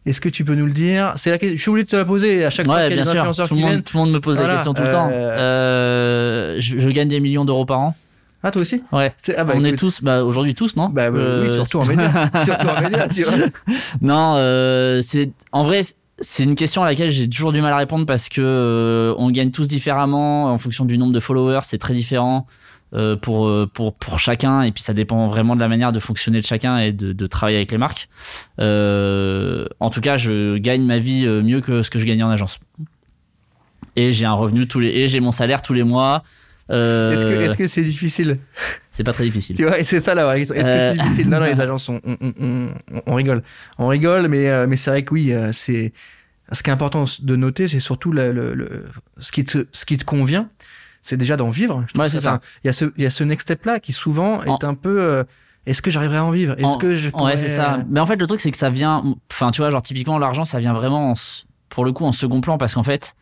[0.06, 1.12] Est-ce que tu peux nous le dire?
[1.16, 1.56] C'est la question.
[1.56, 3.10] Je suis obligé de te la poser à chaque fois qu'il y a bien des
[3.10, 3.18] sûr.
[3.20, 3.82] influenceurs Tout qui le, monde, viennent.
[3.82, 5.08] tout le monde me pose Voilà, la question tout le temps.
[5.12, 7.94] euh, Euh, je, je gagne des millions d'euros par an.
[8.42, 8.82] Ah, toi aussi?
[8.92, 9.12] Ouais.
[9.20, 10.88] C'est- ah, bah, On est tous, bah, aujourd'hui tous, non?
[10.88, 12.10] Bah, bah, Euh, oui, surtout en média.
[12.44, 13.34] surtout en média, tu vois.
[14.00, 15.80] Non, euh, c'est en vrai,
[16.20, 19.30] c'est une question à laquelle j'ai toujours du mal à répondre parce que euh, on
[19.30, 22.46] gagne tous différemment en fonction du nombre de followers, c'est très différent
[22.94, 26.00] euh, pour euh, pour pour chacun et puis ça dépend vraiment de la manière de
[26.00, 28.08] fonctionner de chacun et de, de travailler avec les marques.
[28.60, 32.30] Euh, en tout cas, je gagne ma vie mieux que ce que je gagnais en
[32.30, 32.58] agence.
[33.96, 36.22] Et j'ai un revenu tous les et j'ai mon salaire tous les mois.
[36.70, 38.38] Euh, Est-ce que est-ce que c'est difficile?
[38.92, 39.56] C'est pas très difficile.
[39.78, 40.54] Et c'est ça la vraie question.
[40.54, 41.28] Est-ce que c'est difficile?
[41.30, 42.68] Non, non, les agences, on, on, on,
[43.06, 43.42] on- rigole.
[43.78, 45.92] On rigole, mais, mais c'est vrai que oui, c'est.
[46.52, 48.84] Ce qui est important de noter, c'est surtout le, le-
[49.18, 50.48] ce, qui te, ce qui te convient,
[51.08, 51.84] c'est déjà d'en vivre.
[51.86, 52.32] Je trouve Ouais, c'est ça.
[52.34, 54.74] enfin, Il y, a ce, il y a ce next step-là qui souvent est un
[54.74, 55.00] peu.
[55.00, 55.24] euh,
[55.66, 56.54] est-ce que j'arriverai à en vivre?
[56.58, 57.06] Est-ce En- que je.
[57.06, 57.80] Ouais, pourrais- c'est ça.
[57.88, 59.02] Mais en fait, le truc, c'est que ça vient.
[59.30, 61.14] Enfin, tu vois, genre, typiquement, l'argent, ça vient vraiment, en
[61.70, 63.14] pour le coup, en second plan, parce qu'en fait,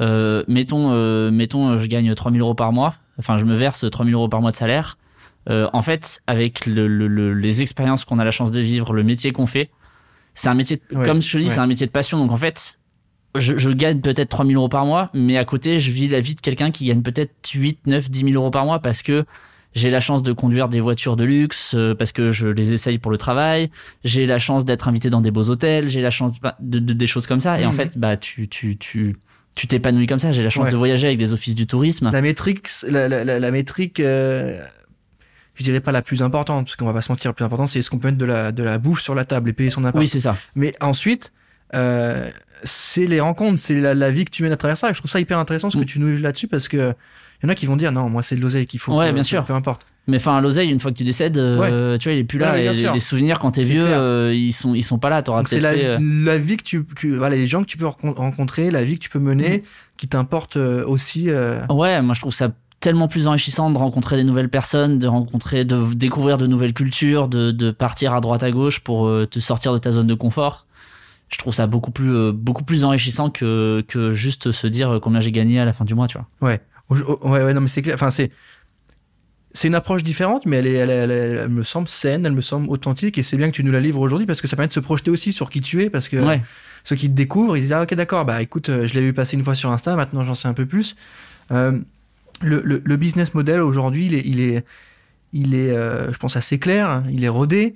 [0.00, 2.94] euh, mettons, euh, mettons, euh, je gagne 3000 euros par mois.
[3.18, 4.98] Enfin, je me verse 3000 euros par mois de salaire.
[5.48, 8.92] Euh, en fait, avec le, le- le- les expériences qu'on a la chance de vivre,
[8.92, 9.70] le métier qu'on fait,
[10.34, 11.50] c'est un métier, de- Ouais, comme je te dis, ouais.
[11.50, 12.18] c'est un métier de passion.
[12.18, 12.78] Donc, en fait,
[13.36, 16.34] je, je gagne peut-être 3000 euros par mois, mais à côté, je vis la vie
[16.34, 19.24] de quelqu'un qui gagne peut-être 8, 9, 10 000 euros par mois parce que
[19.74, 22.98] j'ai la chance de conduire des voitures de luxe euh, parce que je les essaye
[22.98, 23.70] pour le travail.
[24.02, 25.88] J'ai la chance d'être invité dans des beaux hôtels.
[25.90, 27.60] J'ai la chance bah, de, de- des choses comme ça.
[27.60, 27.76] Et en Mhm.
[27.76, 29.16] fait, bah, tu, tu, tu,
[29.54, 30.32] tu t'épanouis comme ça.
[30.32, 30.72] J'ai la chance Ouais.
[30.72, 32.10] de voyager avec des offices du tourisme.
[32.12, 34.60] La métrique, la, la, la, la métrique, euh,
[35.54, 37.68] je dirais pas la plus importante, parce qu'on va pas se mentir, la plus importante,
[37.68, 39.70] c'est est-ce qu'on peut mettre de la, de la bouffe sur la table et payer
[39.70, 40.00] son appart.
[40.00, 40.36] Oui, c'est ça.
[40.56, 41.32] Mais ensuite,
[41.74, 42.28] euh,
[42.64, 44.90] c'est les rencontres, c'est la, vie que tu mènes à travers ça.
[44.90, 45.86] Et je trouve ça hyper intéressant ce que mm.
[45.86, 46.94] tu nous dis là-dessus parce que
[47.42, 48.96] il y en a qui vont dire non, moi c'est de l'oseille qu'il faut.
[48.96, 49.44] Ouais, bien sûr.
[49.44, 49.86] Peu importe.
[50.06, 52.58] Mais enfin, l'oseille, une fois que tu décèdes, euh, tu vois, il est plus là.
[52.58, 55.22] et les, souvenirs quand t'es vieux, euh, ils sont, ils sont pas là.
[55.46, 56.84] C'est la, euh, la, vie que tu,
[57.16, 59.62] voilà, les gens que tu peux rencontrer, la vie que tu peux mener, mm.
[59.96, 61.30] qui t'importe aussi.
[61.70, 65.66] Ouais, moi je trouve ça tellement plus enrichissant de rencontrer des nouvelles personnes, de rencontrer,
[65.66, 69.72] de découvrir de nouvelles cultures, de, de partir à droite à gauche pour te sortir
[69.72, 70.66] de ta zone de confort.
[71.30, 75.32] Je trouve ça beaucoup plus, beaucoup plus enrichissant que, que juste se dire combien j'ai
[75.32, 76.26] gagné à la fin du mois, tu vois.
[76.48, 76.60] Ouais.
[76.90, 77.94] Ouais, ouais, non, mais c'est clair.
[77.94, 78.32] Enfin, c'est
[79.52, 83.18] c'est une approche différente, mais elle, est, elle, me semble saine, elle me semble authentique,
[83.18, 84.80] et c'est bien que tu nous la livres aujourd'hui parce que ça permet de se
[84.80, 86.16] projeter aussi sur qui tu es, parce que
[86.84, 89.12] ceux qui te découvrent, ils disent ah ok d'accord, bah écoute, euh, je l'ai vu
[89.12, 90.96] passer une fois sur Insta, maintenant j'en sais un peu plus.
[91.50, 91.78] Euh,
[92.40, 94.64] le, le, business model aujourd'hui, il est, il est,
[95.32, 97.74] il est euh, je pense assez clair, hein, il est rodé.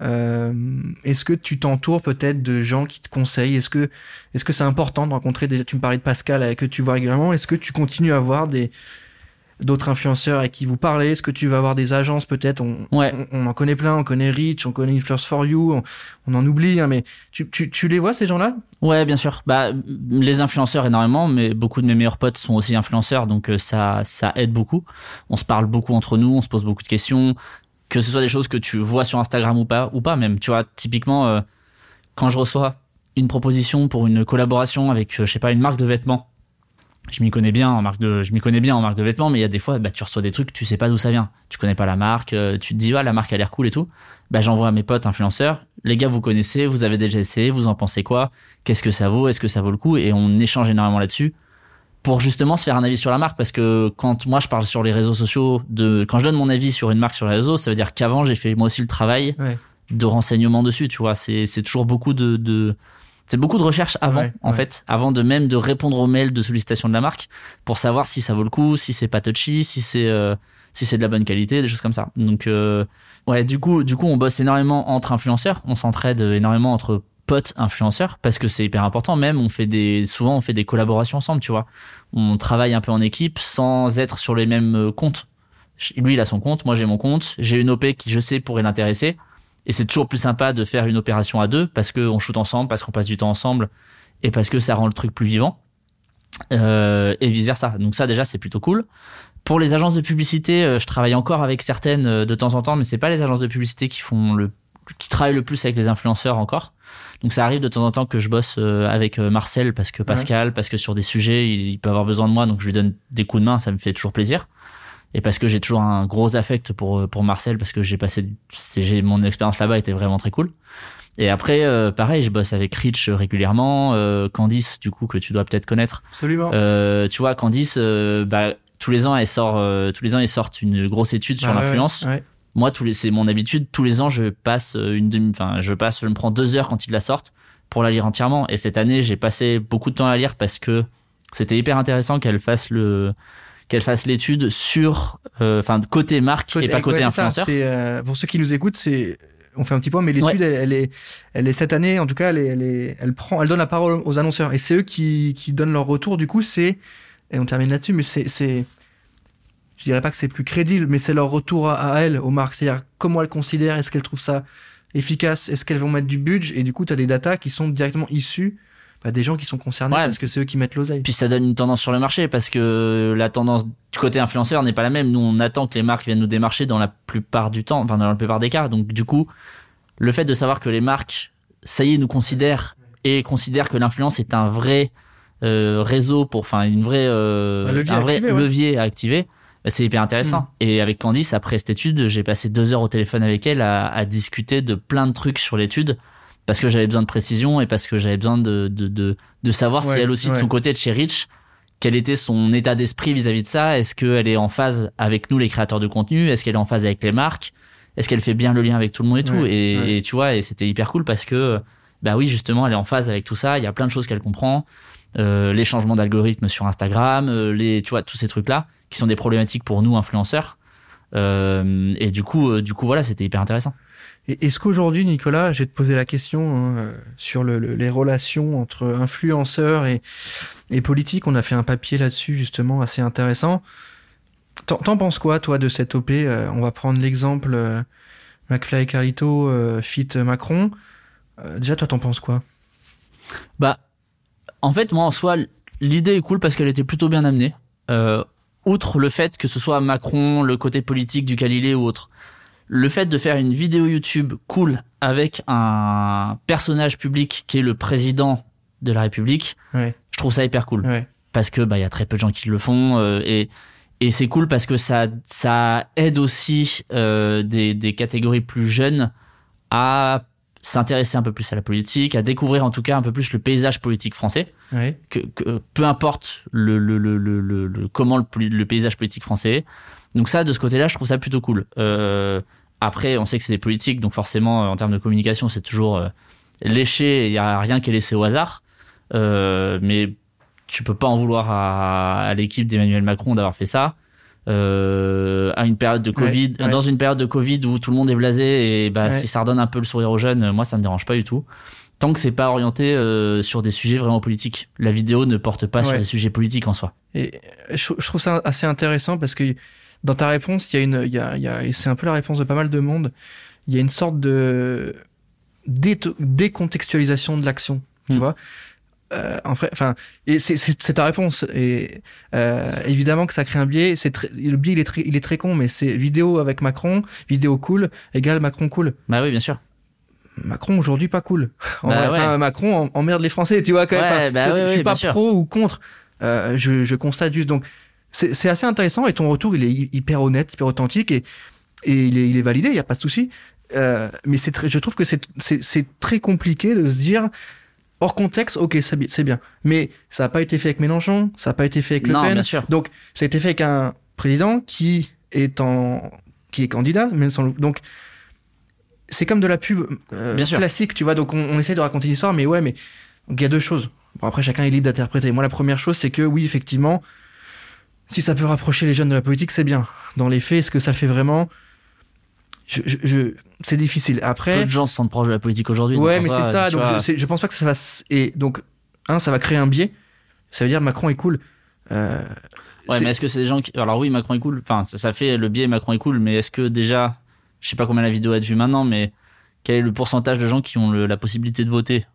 [0.00, 3.56] Est-ce que tu t'entoures peut-être de gens qui te conseillent?
[3.56, 3.90] Est-ce que,
[4.34, 6.94] est-ce que c'est important de rencontrer des, tu me parlais de Pascal que tu vois
[6.94, 7.32] régulièrement.
[7.32, 8.70] Est-ce que tu continues à voir des,
[9.60, 11.10] d'autres influenceurs avec qui vous parlez?
[11.10, 12.60] Est-ce que tu vas avoir des agences peut-être?
[12.60, 15.82] On, on, en connaît plein, on connaît Rich, on connaît Influence for You,
[16.26, 18.56] on, en oublie, hein, mais tu, tu, tu, les vois ces gens-là?
[18.80, 19.42] Ouais, bien sûr.
[19.46, 19.70] Bah,
[20.08, 24.02] les influenceurs énormément, mais beaucoup de mes meilleurs potes sont aussi influenceurs, donc euh, ça,
[24.04, 24.84] ça aide beaucoup.
[25.28, 27.34] On se parle beaucoup entre nous, on se pose beaucoup de questions,
[27.90, 30.38] que ce soit des choses que tu vois sur Instagram ou pas, ou pas même.
[30.38, 31.40] Tu vois, typiquement, euh,
[32.14, 32.76] quand je reçois
[33.16, 36.30] une proposition pour une collaboration avec, euh, je sais pas, une marque de vêtements
[37.10, 39.90] je m'y connais bien en marque de vêtements mais il y a des fois bah,
[39.90, 41.30] tu reçois des trucs tu sais pas d'où ça vient.
[41.48, 43.66] Tu connais pas la marque euh, tu te dis ah la marque a l'air cool
[43.66, 43.88] et tout.
[44.30, 45.64] Bah j'envoie à mes potes influenceurs.
[45.82, 48.30] Les gars vous connaissez vous avez déjà essayé vous en pensez quoi?
[48.64, 49.28] Qu'est-ce que ça vaut?
[49.28, 49.96] Est-ce que ça vaut le coup?
[49.96, 51.34] Et on échange énormément là-dessus
[52.02, 54.64] pour justement se faire un avis sur la marque parce que quand moi je parle
[54.64, 57.36] sur les réseaux sociaux de quand je donne mon avis sur une marque sur les
[57.36, 59.36] réseaux ça veut dire qu'avant j'ai fait moi aussi le travail
[59.90, 61.14] de renseignement dessus tu vois.
[61.14, 62.76] C'est c'est toujours beaucoup de, de
[63.26, 66.42] c'est beaucoup de recherches avant, en fait, avant de même de répondre aux mails de
[66.42, 67.28] sollicitation de la marque
[67.64, 70.34] pour savoir si ça vaut le coup, si c'est pas touchy, si c'est euh,
[70.72, 72.08] si c'est de la bonne qualité, des choses comme ça.
[72.16, 72.84] Donc euh,
[73.28, 77.52] ouais, du coup, du coup, on bosse énormément entre influenceurs, on s'entraide énormément entre potes
[77.56, 79.14] influenceurs parce que c'est hyper important.
[79.14, 81.66] Même on fait des souvent on fait des collaborations ensemble, tu vois.
[82.12, 85.28] On travaille un peu en équipe sans être sur les mêmes euh, comptes.
[85.96, 87.36] Lui, il a son compte, moi j'ai mon compte.
[87.38, 89.16] J'ai une OP qui je sais pourrait l'intéresser
[89.64, 92.68] et c'est toujours plus sympa de faire une opération à deux parce qu'on shoot ensemble,
[92.68, 93.68] parce qu'on passe du temps ensemble
[94.24, 95.60] et parce que ça rend le truc plus vivant.
[96.52, 97.76] Euh, et vice versa.
[97.78, 98.86] Donc ça déjà c'est plutôt cool.
[99.44, 102.74] Pour les agences de publicité, euh, je travaille encore avec certaines de temps en temps,
[102.74, 104.50] mais c'est pas les agences de publicité qui font le
[104.98, 106.72] qui travaillent le plus avec les influenceurs encore.
[107.22, 110.52] Donc ça arrive de temps en temps que je bosse avec Marcel parce que Pascal,
[110.52, 112.94] parce que sur des sujets il peut avoir besoin de moi, donc je lui donne
[113.10, 114.48] des coups de main, ça me fait toujours plaisir.
[115.12, 118.28] Et parce que j'ai toujours un gros affect pour pour Marcel parce que j'ai passé
[118.76, 120.50] j'ai mon expérience là-bas était vraiment très cool.
[121.18, 125.32] Et après euh, pareil je bosse avec Rich régulièrement euh, Candice du coup que tu
[125.32, 126.02] dois peut-être connaître.
[126.10, 126.50] Absolument.
[126.54, 130.20] Euh, tu vois Candice euh, bah tous les ans elle sort euh, tous les ans
[130.20, 132.06] ils sortent une grosse étude sur l'influence
[132.54, 135.72] moi tous les c'est mon habitude tous les ans je passe une demi enfin je
[135.74, 137.32] passe je me prends deux heures quand ils la sortent
[137.68, 140.34] pour la lire entièrement et cette année j'ai passé beaucoup de temps à la lire
[140.34, 140.84] parce que
[141.32, 143.14] c'était hyper intéressant qu'elle fasse le
[143.70, 147.46] qu'elle fasse l'étude sur, euh, enfin, côté marque et pas côté influenceur.
[147.48, 149.16] Euh, pour ceux qui nous écoutent, c'est
[149.56, 150.90] on fait un petit point, mais l'étude, elle, est,
[151.32, 154.02] elle est cette année, en tout cas, elle, elle, elle prend, elle donne la parole
[154.04, 156.16] aux annonceurs, et c'est eux qui, qui donnent leur retour.
[156.16, 156.78] Du coup, c'est,
[157.30, 158.64] et on termine là-dessus, mais c'est, c'est,
[159.80, 162.30] je dirais pas que c'est plus crédible, mais c'est leur retour à, à elles, aux
[162.30, 164.44] marques, c'est-à-dire comment elles considèrent, est-ce qu'elles trouvent ça
[164.94, 167.48] efficace, est-ce qu'elles vont mettre du budget, et du coup, tu as des datas qui
[167.48, 168.58] sont directement issues
[169.02, 171.00] bah, des gens qui sont concernés parce que c'est eux qui mettent l'oseille.
[171.00, 174.62] Puis ça donne une tendance sur le marché parce que la tendance du côté influenceur
[174.62, 175.10] n'est pas la même.
[175.10, 177.96] Nous, on attend que les marques viennent nous démarcher dans la plupart du temps, enfin
[177.96, 178.68] dans la plupart des cas.
[178.68, 179.26] Donc du coup,
[179.98, 183.78] le fait de savoir que les marques, ça y est, nous considèrent et considèrent que
[183.78, 184.90] l'influence est un vrai
[185.42, 189.26] euh, réseau pour, enfin une vraie, euh, un levier, un vrai levier à activer.
[189.64, 190.40] Bah, c'est hyper intéressant.
[190.40, 190.46] Mm.
[190.60, 193.88] Et avec Candice, après cette étude, j'ai passé deux heures au téléphone avec elle à,
[193.88, 195.98] à discuter de plein de trucs sur l'étude
[196.46, 199.50] parce que j'avais besoin de précision et parce que j'avais besoin de, de, de, de
[199.50, 201.28] savoir si elle aussi de son côté de chez Rich
[201.80, 203.78] quel était son état d'esprit vis-à-vis de ça.
[203.78, 206.28] Est-ce qu'elle est en phase avec nous les créateurs de contenu?
[206.28, 207.52] Est-ce qu'elle est en phase avec les marques?
[207.96, 209.44] Est-ce qu'elle fait bien le lien avec tout le monde et tout?
[209.46, 211.58] Et, tu vois et c'était hyper cool parce que
[212.02, 213.58] bah oui justement elle est en phase avec tout ça.
[213.58, 214.66] Il y a plein de choses qu'elle comprend.
[215.18, 218.98] Euh, les changements d'algorithme sur Instagram euh, les tu vois tous ces trucs là qui
[218.98, 220.58] sont des problématiques pour nous influenceurs
[221.14, 223.74] euh, et du coup euh, du coup voilà c'était hyper intéressant
[224.28, 228.60] est-ce qu'aujourd'hui, Nicolas, je vais te poser la question hein, euh, sur le, les relations
[228.60, 230.02] entre influenceurs et,
[230.70, 231.26] et politiques.
[231.26, 233.62] On a fait un papier là-dessus, justement, assez intéressant.
[234.66, 237.82] T'en penses quoi, toi, de cette OP euh, On va prendre l'exemple euh,
[238.50, 239.50] McFly et Carlito
[239.80, 240.70] fit Macron.
[241.56, 242.42] déjà, toi, t'en penses quoi?
[243.58, 243.78] Bah,
[244.60, 245.36] En fait, moi, en soi,
[245.80, 247.54] l'idée est cool parce qu'elle était plutôt bien amenée.
[248.66, 252.10] Outre le fait que ce soit Macron, le côté politique du Galilée ou autre,
[252.66, 257.74] le fait de faire une vidéo YouTube cool avec un personnage public qui est le
[257.74, 258.44] président
[258.82, 259.56] de la République,
[260.12, 260.86] je trouve ça hyper cool.
[261.32, 263.48] Parce que bah il y a très peu de gens qui le font euh, et
[264.00, 269.12] et c'est cool parce que ça ça aide aussi euh, des, des catégories plus jeunes
[269.70, 270.24] à
[270.62, 273.32] s'intéresser un peu plus à la politique, à découvrir en tout cas un peu plus
[273.32, 274.52] le paysage politique français.
[275.08, 275.20] Que,
[275.74, 279.64] peu importe le, le, le, le comment le, paysage politique français.
[280.14, 281.66] Donc ça, de ce côté-là, je trouve ça plutôt cool.
[281.78, 282.40] Euh,
[282.80, 285.96] après, on sait que c'est des politiques, donc forcément, en termes de communication, c'est toujours
[285.96, 286.08] euh,
[286.62, 287.26] léché.
[287.26, 288.62] Il n'y a rien qui est laissé au hasard.
[289.14, 290.12] Euh, mais
[290.66, 293.96] tu peux pas en vouloir à, à l'équipe d'Emmanuel Macron d'avoir fait ça
[294.48, 298.10] euh, à une période de Covid, dans une période de Covid où tout le monde
[298.10, 300.76] est blasé et bah si ça redonne un peu le sourire aux jeunes, moi ça
[300.76, 301.44] me dérange pas du tout.
[301.98, 304.70] Tant que c'est pas orienté euh, sur des sujets vraiment politiques.
[304.78, 306.94] La vidéo ne porte pas sur des sujets politiques en soi.
[307.14, 309.54] Et je, trouve ça assez intéressant parce que
[310.02, 311.96] dans ta réponse, il y a une, il y a, y a et c'est un
[311.96, 313.12] peu la réponse de pas mal de monde.
[313.68, 314.96] Il y a une sorte de
[315.66, 317.82] décontextualisation de l'action.
[318.08, 318.18] Tu hmm.
[318.18, 318.36] vois,
[319.12, 319.94] euh, en enfin,
[320.26, 321.44] et c'est ta réponse.
[321.54, 322.02] Et
[322.34, 323.96] euh, évidemment que ça crée un biais.
[323.96, 327.02] C'est le biais, il est très, il est très con, mais c'est vidéo avec Macron,
[327.28, 328.94] vidéo cool égale Macron cool.
[329.08, 329.60] Bah oui, bien sûr.
[330.42, 331.50] Macron aujourd'hui pas cool.
[331.82, 334.32] Bah Macron emmerde les Français, tu vois quand même.
[334.32, 335.80] Bah je suis pas pro ou contre.
[336.22, 337.48] Euh, je, je, constate juste.
[337.48, 337.64] Donc
[338.12, 341.22] c'est assez intéressant et ton retour il est hyper honnête, hyper authentique et,
[341.84, 343.30] et il, est, il est validé, il y a pas de souci.
[343.74, 347.28] Euh, mais c'est je trouve que c'est très compliqué de se dire
[348.00, 349.40] hors contexte, ok, c'est bien.
[349.64, 352.14] Mais ça n'a pas été fait avec Mélenchon, ça n'a pas été fait avec Le
[352.14, 352.34] non, Pen.
[352.34, 352.64] Bien sûr.
[352.68, 356.10] Donc, ça a été fait avec un président qui est en,
[356.50, 357.78] qui est candidat, même sans, donc,
[359.08, 359.80] c'est comme de la pub
[360.12, 361.14] euh, classique, tu vois.
[361.14, 362.74] Donc, on, on essaie de raconter une histoire, mais ouais, mais
[363.28, 363.90] il y a deux choses.
[364.20, 365.30] Bon, après, chacun est libre d'interpréter.
[365.32, 367.02] Moi, la première chose, c'est que oui, effectivement,
[368.08, 369.86] si ça peut rapprocher les jeunes de la politique, c'est bien.
[370.16, 371.48] Dans les faits, est-ce que ça fait vraiment
[372.66, 374.20] je, je, c'est difficile.
[374.22, 375.96] Après, peu de gens se sentent proches de la politique aujourd'hui.
[375.96, 376.70] Ouais, mais c'est ça.
[376.70, 377.72] Donc je, je, pense pas que ça va.
[378.10, 378.62] Et donc,
[379.08, 379.92] un, ça va créer un biais.
[380.50, 381.40] Ça veut dire Macron est cool.
[381.92, 382.22] Euh,
[382.88, 383.72] ouais, mais est-ce que c'est des gens qui.
[383.76, 384.62] Alors oui, Macron est cool.
[384.62, 387.16] Enfin, ça, ça fait le biais Macron est cool, mais est-ce que déjà,
[387.60, 389.12] je sais pas combien la vidéo a vue maintenant, mais
[389.62, 392.06] quel est le pourcentage de gens qui ont la possibilité de voter?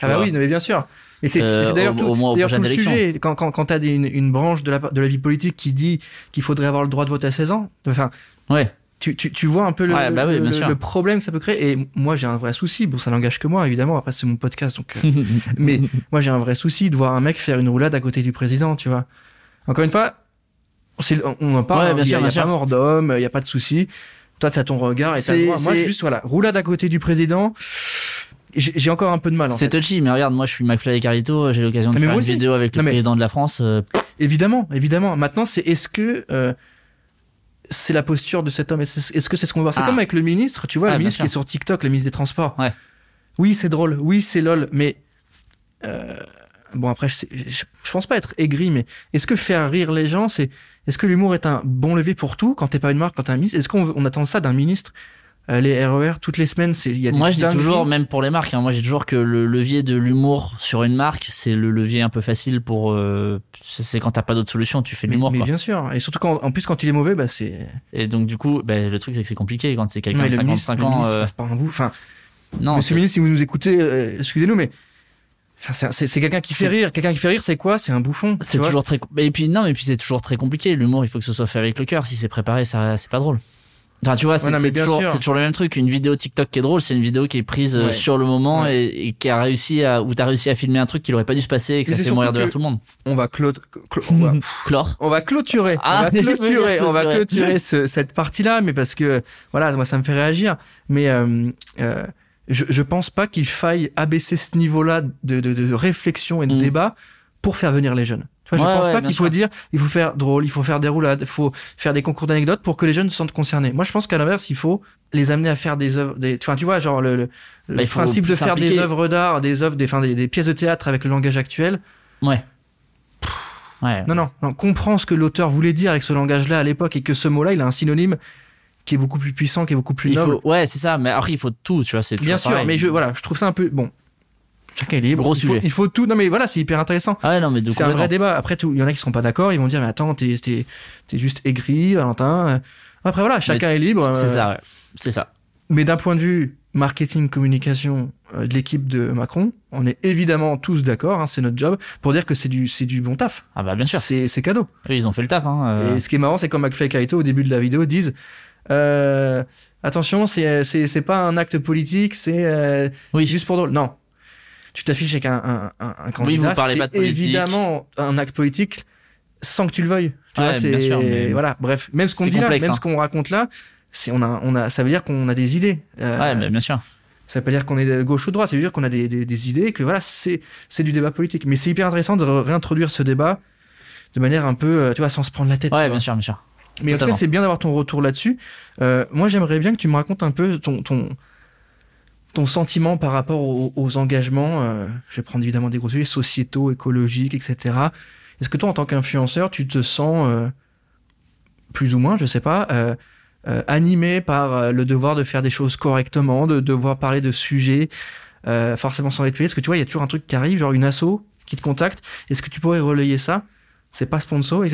[0.00, 0.86] Ah bah oui, mais bien sûr.
[1.22, 3.18] Et c'est euh, d'ailleurs tout, au, tout le sujet.
[3.18, 5.72] Quand, quand, quand tu as une, une, branche de la, de la vie politique qui
[5.72, 5.98] dit
[6.30, 8.10] qu'il faudrait avoir le droit de voter à 16 ans, enfin,
[8.50, 11.72] ouais tu, tu, tu vois un peu le, bah le, problème que ça peut créer.
[11.72, 12.86] Et moi, j'ai un vrai souci.
[12.86, 13.96] Bon, ça n'engage que moi, évidemment.
[13.96, 14.92] Après, c'est mon podcast, donc.
[15.04, 15.10] Euh,
[15.56, 15.78] mais
[16.10, 18.32] moi, j'ai un vrai souci de voir un mec faire une roulade à côté du
[18.32, 19.06] président, tu vois.
[19.66, 20.14] Encore une fois,
[21.40, 21.98] on en parle.
[22.00, 23.88] il n'y a, pas mort d'homme, il n'y a pas de souci.
[24.40, 25.56] Toi, tu as ton regard et t'as moi.
[25.60, 27.54] Moi, juste, voilà, roulade à côté du président.
[28.56, 29.52] J'ai encore un peu de mal.
[29.56, 31.52] C'est touchy, mais regarde, moi, je suis McFly et Carlito.
[31.52, 33.60] J'ai l'occasion de faire une vidéo avec le président de la France.
[33.60, 33.82] Euh,
[34.18, 35.16] évidemment, évidemment.
[35.16, 36.54] Maintenant, c'est est-ce que euh,
[37.70, 38.80] c'est la posture de cet homme.
[38.80, 39.86] Est-ce que c'est ce qu'on va voir C'est ah.
[39.86, 42.12] comme avec le ministre, tu vois, le ministre qui est sur TikTok, le ministre des
[42.12, 42.54] Transports.
[42.58, 42.72] Ouais.
[43.38, 43.96] Oui, c'est drôle.
[44.00, 44.68] Oui, c'est lol.
[44.72, 44.96] Mais
[45.84, 46.18] euh,
[46.74, 50.28] bon, après, je, je, pense pas être aigri, mais est-ce que faire rire les gens,
[50.28, 50.50] c'est
[50.86, 53.24] est-ce que l'humour est un bon levier pour tout quand t'es pas une marque, quand
[53.24, 53.58] t'es un ministre?
[53.58, 54.92] Est-ce qu'on attend ça d'un ministre
[55.48, 58.20] les RER toutes les semaines c'est il y a moi je dis toujours même pour
[58.20, 61.54] les marques hein, moi j'ai toujours que le levier de l'humour sur une marque c'est
[61.54, 65.06] le levier un peu facile pour euh, c'est quand t'as pas d'autre solution tu fais
[65.06, 67.28] de l'humour mais, bien sûr et surtout quand en plus quand il est mauvais bah
[67.28, 70.28] c'est et donc du coup bah, le truc c'est que c'est compliqué quand c'est quelqu'un
[70.28, 71.20] de 55 ans euh...
[71.22, 71.92] passe par un bout enfin
[72.60, 74.70] non monsieur le ministre si vous nous écoutez euh, excusez-nous mais
[75.60, 76.92] Enfin, c'est quelqu'un qui fait rire.
[76.92, 77.80] Quelqu'un qui fait rire, c'est quoi?
[77.80, 78.38] C'est un bouffon.
[78.42, 79.00] C'est toujours très.
[79.16, 80.76] Et puis non, et puis c'est toujours très compliqué.
[80.76, 82.06] L'humour, il faut que ce soit fait avec le cœur.
[82.06, 83.38] Si c'est préparé, ça, c'est pas drôle.
[84.04, 85.74] Enfin, tu vois, c'est toujours, toujours, le même truc.
[85.76, 88.24] Une vidéo TikTok qui est drôle, c'est une vidéo qui est prise euh, sur le
[88.24, 91.24] moment et, qui a réussi à, où t'as réussi à filmer un truc qui aurait
[91.24, 92.78] pas dû se passer et que ça fait mourir de rire tout le monde.
[93.06, 93.52] On va clo
[94.10, 94.32] on va,
[94.66, 94.96] Clore.
[95.00, 95.78] On va clôturer.
[95.84, 96.80] on va clôturer.
[96.80, 100.56] on va clôturer cette partie-là, mais parce que, voilà, moi, ça me fait réagir.
[100.88, 102.04] Mais, euh, euh,
[102.46, 106.54] je, je pense pas qu'il faille abaisser ce niveau-là de, de, de, réflexion et de
[106.54, 106.58] mm.
[106.58, 106.94] débat
[107.42, 108.26] pour faire venir les jeunes.
[108.48, 110.80] Tu vois, je pense pas qu'il faut dire, il faut faire drôle, il faut faire
[110.80, 113.72] des roulades, il faut faire des concours d'anecdotes pour que les jeunes se sentent concernés.
[113.72, 114.80] Moi, je pense qu'à l'inverse, il faut
[115.12, 117.28] les amener à faire des œuvres, des, enfin, tu vois, genre le, le,
[117.68, 120.52] bah, principe de faire des œuvres d'art, des œuvres, des, enfin, des, des, pièces de
[120.52, 121.80] théâtre avec le langage actuel.
[122.22, 122.42] Ouais.
[123.82, 124.04] Ouais.
[124.06, 127.02] Non, non, non, comprends ce que l'auteur voulait dire avec ce langage-là à l'époque et
[127.02, 128.16] que ce mot-là, il a un synonyme
[128.84, 130.38] qui est beaucoup plus puissant, qui est beaucoup plus noble.
[130.44, 130.98] ouais, c'est ça.
[130.98, 132.02] Mais après, il faut tout, tu vois.
[132.02, 132.64] C'est bien sûr.
[132.64, 133.90] Mais je, voilà, je trouve ça un peu bon.
[134.78, 135.22] Chacun est libre.
[135.22, 135.54] Gros il, sujet.
[135.54, 136.06] Faut, il faut tout.
[136.06, 137.18] Non, mais voilà, c'est hyper intéressant.
[137.22, 138.36] Ah non, mais c'est un vrai débat.
[138.36, 139.52] Après, il y en a qui seront pas d'accord.
[139.52, 140.66] Ils vont dire, mais attends, t'es, t'es,
[141.06, 142.60] t'es juste aigri, Valentin.
[143.04, 144.12] Après, voilà, chacun est libre.
[144.14, 144.58] C'est ça, ouais.
[144.94, 145.32] C'est ça.
[145.70, 150.56] Mais d'un point de vue marketing, communication euh, de l'équipe de Macron, on est évidemment
[150.56, 153.44] tous d'accord, hein, c'est notre job, pour dire que c'est du, c'est du bon taf.
[153.54, 154.00] Ah bah bien sûr.
[154.00, 154.66] C'est, cadeau.
[154.88, 155.46] ils ont fait le taf.
[155.46, 155.96] Hein, euh.
[155.96, 157.84] Et ce qui est marrant, c'est quand McFly et Kaito, au début de la vidéo,
[157.84, 158.14] disent
[158.70, 159.42] euh,
[159.82, 163.26] attention, c'est, c'est, pas un acte politique, c'est oui.
[163.26, 163.70] juste pour drôle.
[163.70, 163.90] Non.
[164.78, 168.84] Tu t'affiches avec un, un, un, candidat, c'est évidemment un acte politique
[169.42, 170.12] sans que tu le veuilles.
[170.34, 171.02] Tu vois, c'est, bien sûr,
[171.32, 172.74] voilà, bref, même ce qu'on dit là, même ce hein.
[172.80, 173.48] qu'on raconte là,
[173.90, 175.80] c'est on a on a ça veut dire qu'on a des idées.
[176.00, 176.78] Euh, ouais, bien sûr.
[177.26, 178.88] Ça veut pas dire qu'on est de gauche ou droite, ça veut dire qu'on a
[178.88, 181.44] des, des, idées, que voilà, c'est c'est du débat politique.
[181.44, 183.40] Mais c'est hyper intéressant de réintroduire ce débat
[184.14, 185.72] de manière un peu, euh, tu vois, sans se prendre la tête.
[185.72, 186.40] Ouais, bien sûr, bien sûr.
[186.84, 188.38] Mais en tout cas, c'est bien d'avoir ton retour là-dessus.
[188.80, 191.08] Euh, moi, j'aimerais bien que tu me racontes un peu ton ton
[192.34, 194.62] ton sentiment par rapport aux, engagements.
[195.08, 197.74] je vais prendre évidemment des gros sujets sociétaux, écologiques, etc.
[198.40, 200.50] Est-ce que toi, en tant qu'influenceur, tu te sens
[201.72, 202.66] plus ou moins, je sais pas,
[203.46, 207.30] euh, animé par euh, le devoir de faire des choses correctement, de devoir parler de
[207.30, 207.88] sujets
[208.46, 209.46] euh, forcément sans être payé?
[209.46, 211.24] Parce que tu vois, il y a toujours un truc qui arrive, genre une asso
[211.46, 212.02] qui te contacte.
[212.28, 213.44] Est-ce que tu pourrais relayer ça?
[213.92, 214.64] C'est pas sponsor.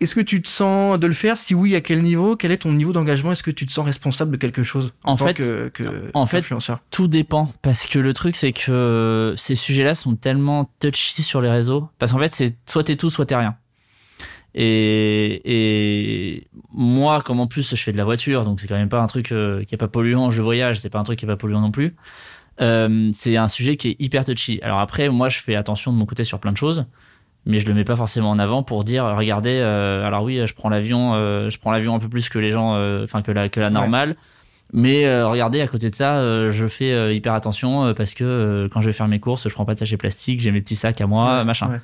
[0.00, 1.36] Est-ce que tu te sens de le faire?
[1.36, 2.34] Si oui, à quel niveau?
[2.34, 3.32] Quel est ton niveau d'engagement?
[3.32, 5.70] Est-ce que tu te sens responsable de quelque chose en, fait, que,
[6.14, 6.44] en fait,
[6.90, 7.52] tout dépend.
[7.62, 11.88] Parce que le truc c'est que ces sujets-là sont tellement touchy sur les réseaux.
[11.98, 13.56] Parce qu'en fait c'est soit t'es tout, soit t'es rien.
[14.54, 18.88] Et, et, moi, comme en plus je fais de la voiture, donc c'est quand même
[18.88, 21.24] pas un truc euh, qui est pas polluant, je voyage, c'est pas un truc qui
[21.24, 21.94] est pas polluant non plus.
[22.60, 24.60] Euh, c'est un sujet qui est hyper touchy.
[24.62, 26.84] Alors après, moi, je fais attention de mon côté sur plein de choses,
[27.46, 30.54] mais je le mets pas forcément en avant pour dire, regardez, euh, alors oui, je
[30.54, 33.32] prends l'avion, euh, je prends l'avion un peu plus que les gens, euh, enfin que
[33.32, 34.14] la que la normale.
[34.72, 36.20] Mais regardez, à côté de ça,
[36.50, 39.74] je fais hyper attention parce que quand je vais faire mes courses, je prends pas
[39.74, 41.80] de sachets plastique, j'ai mes petits sacs à moi, machin.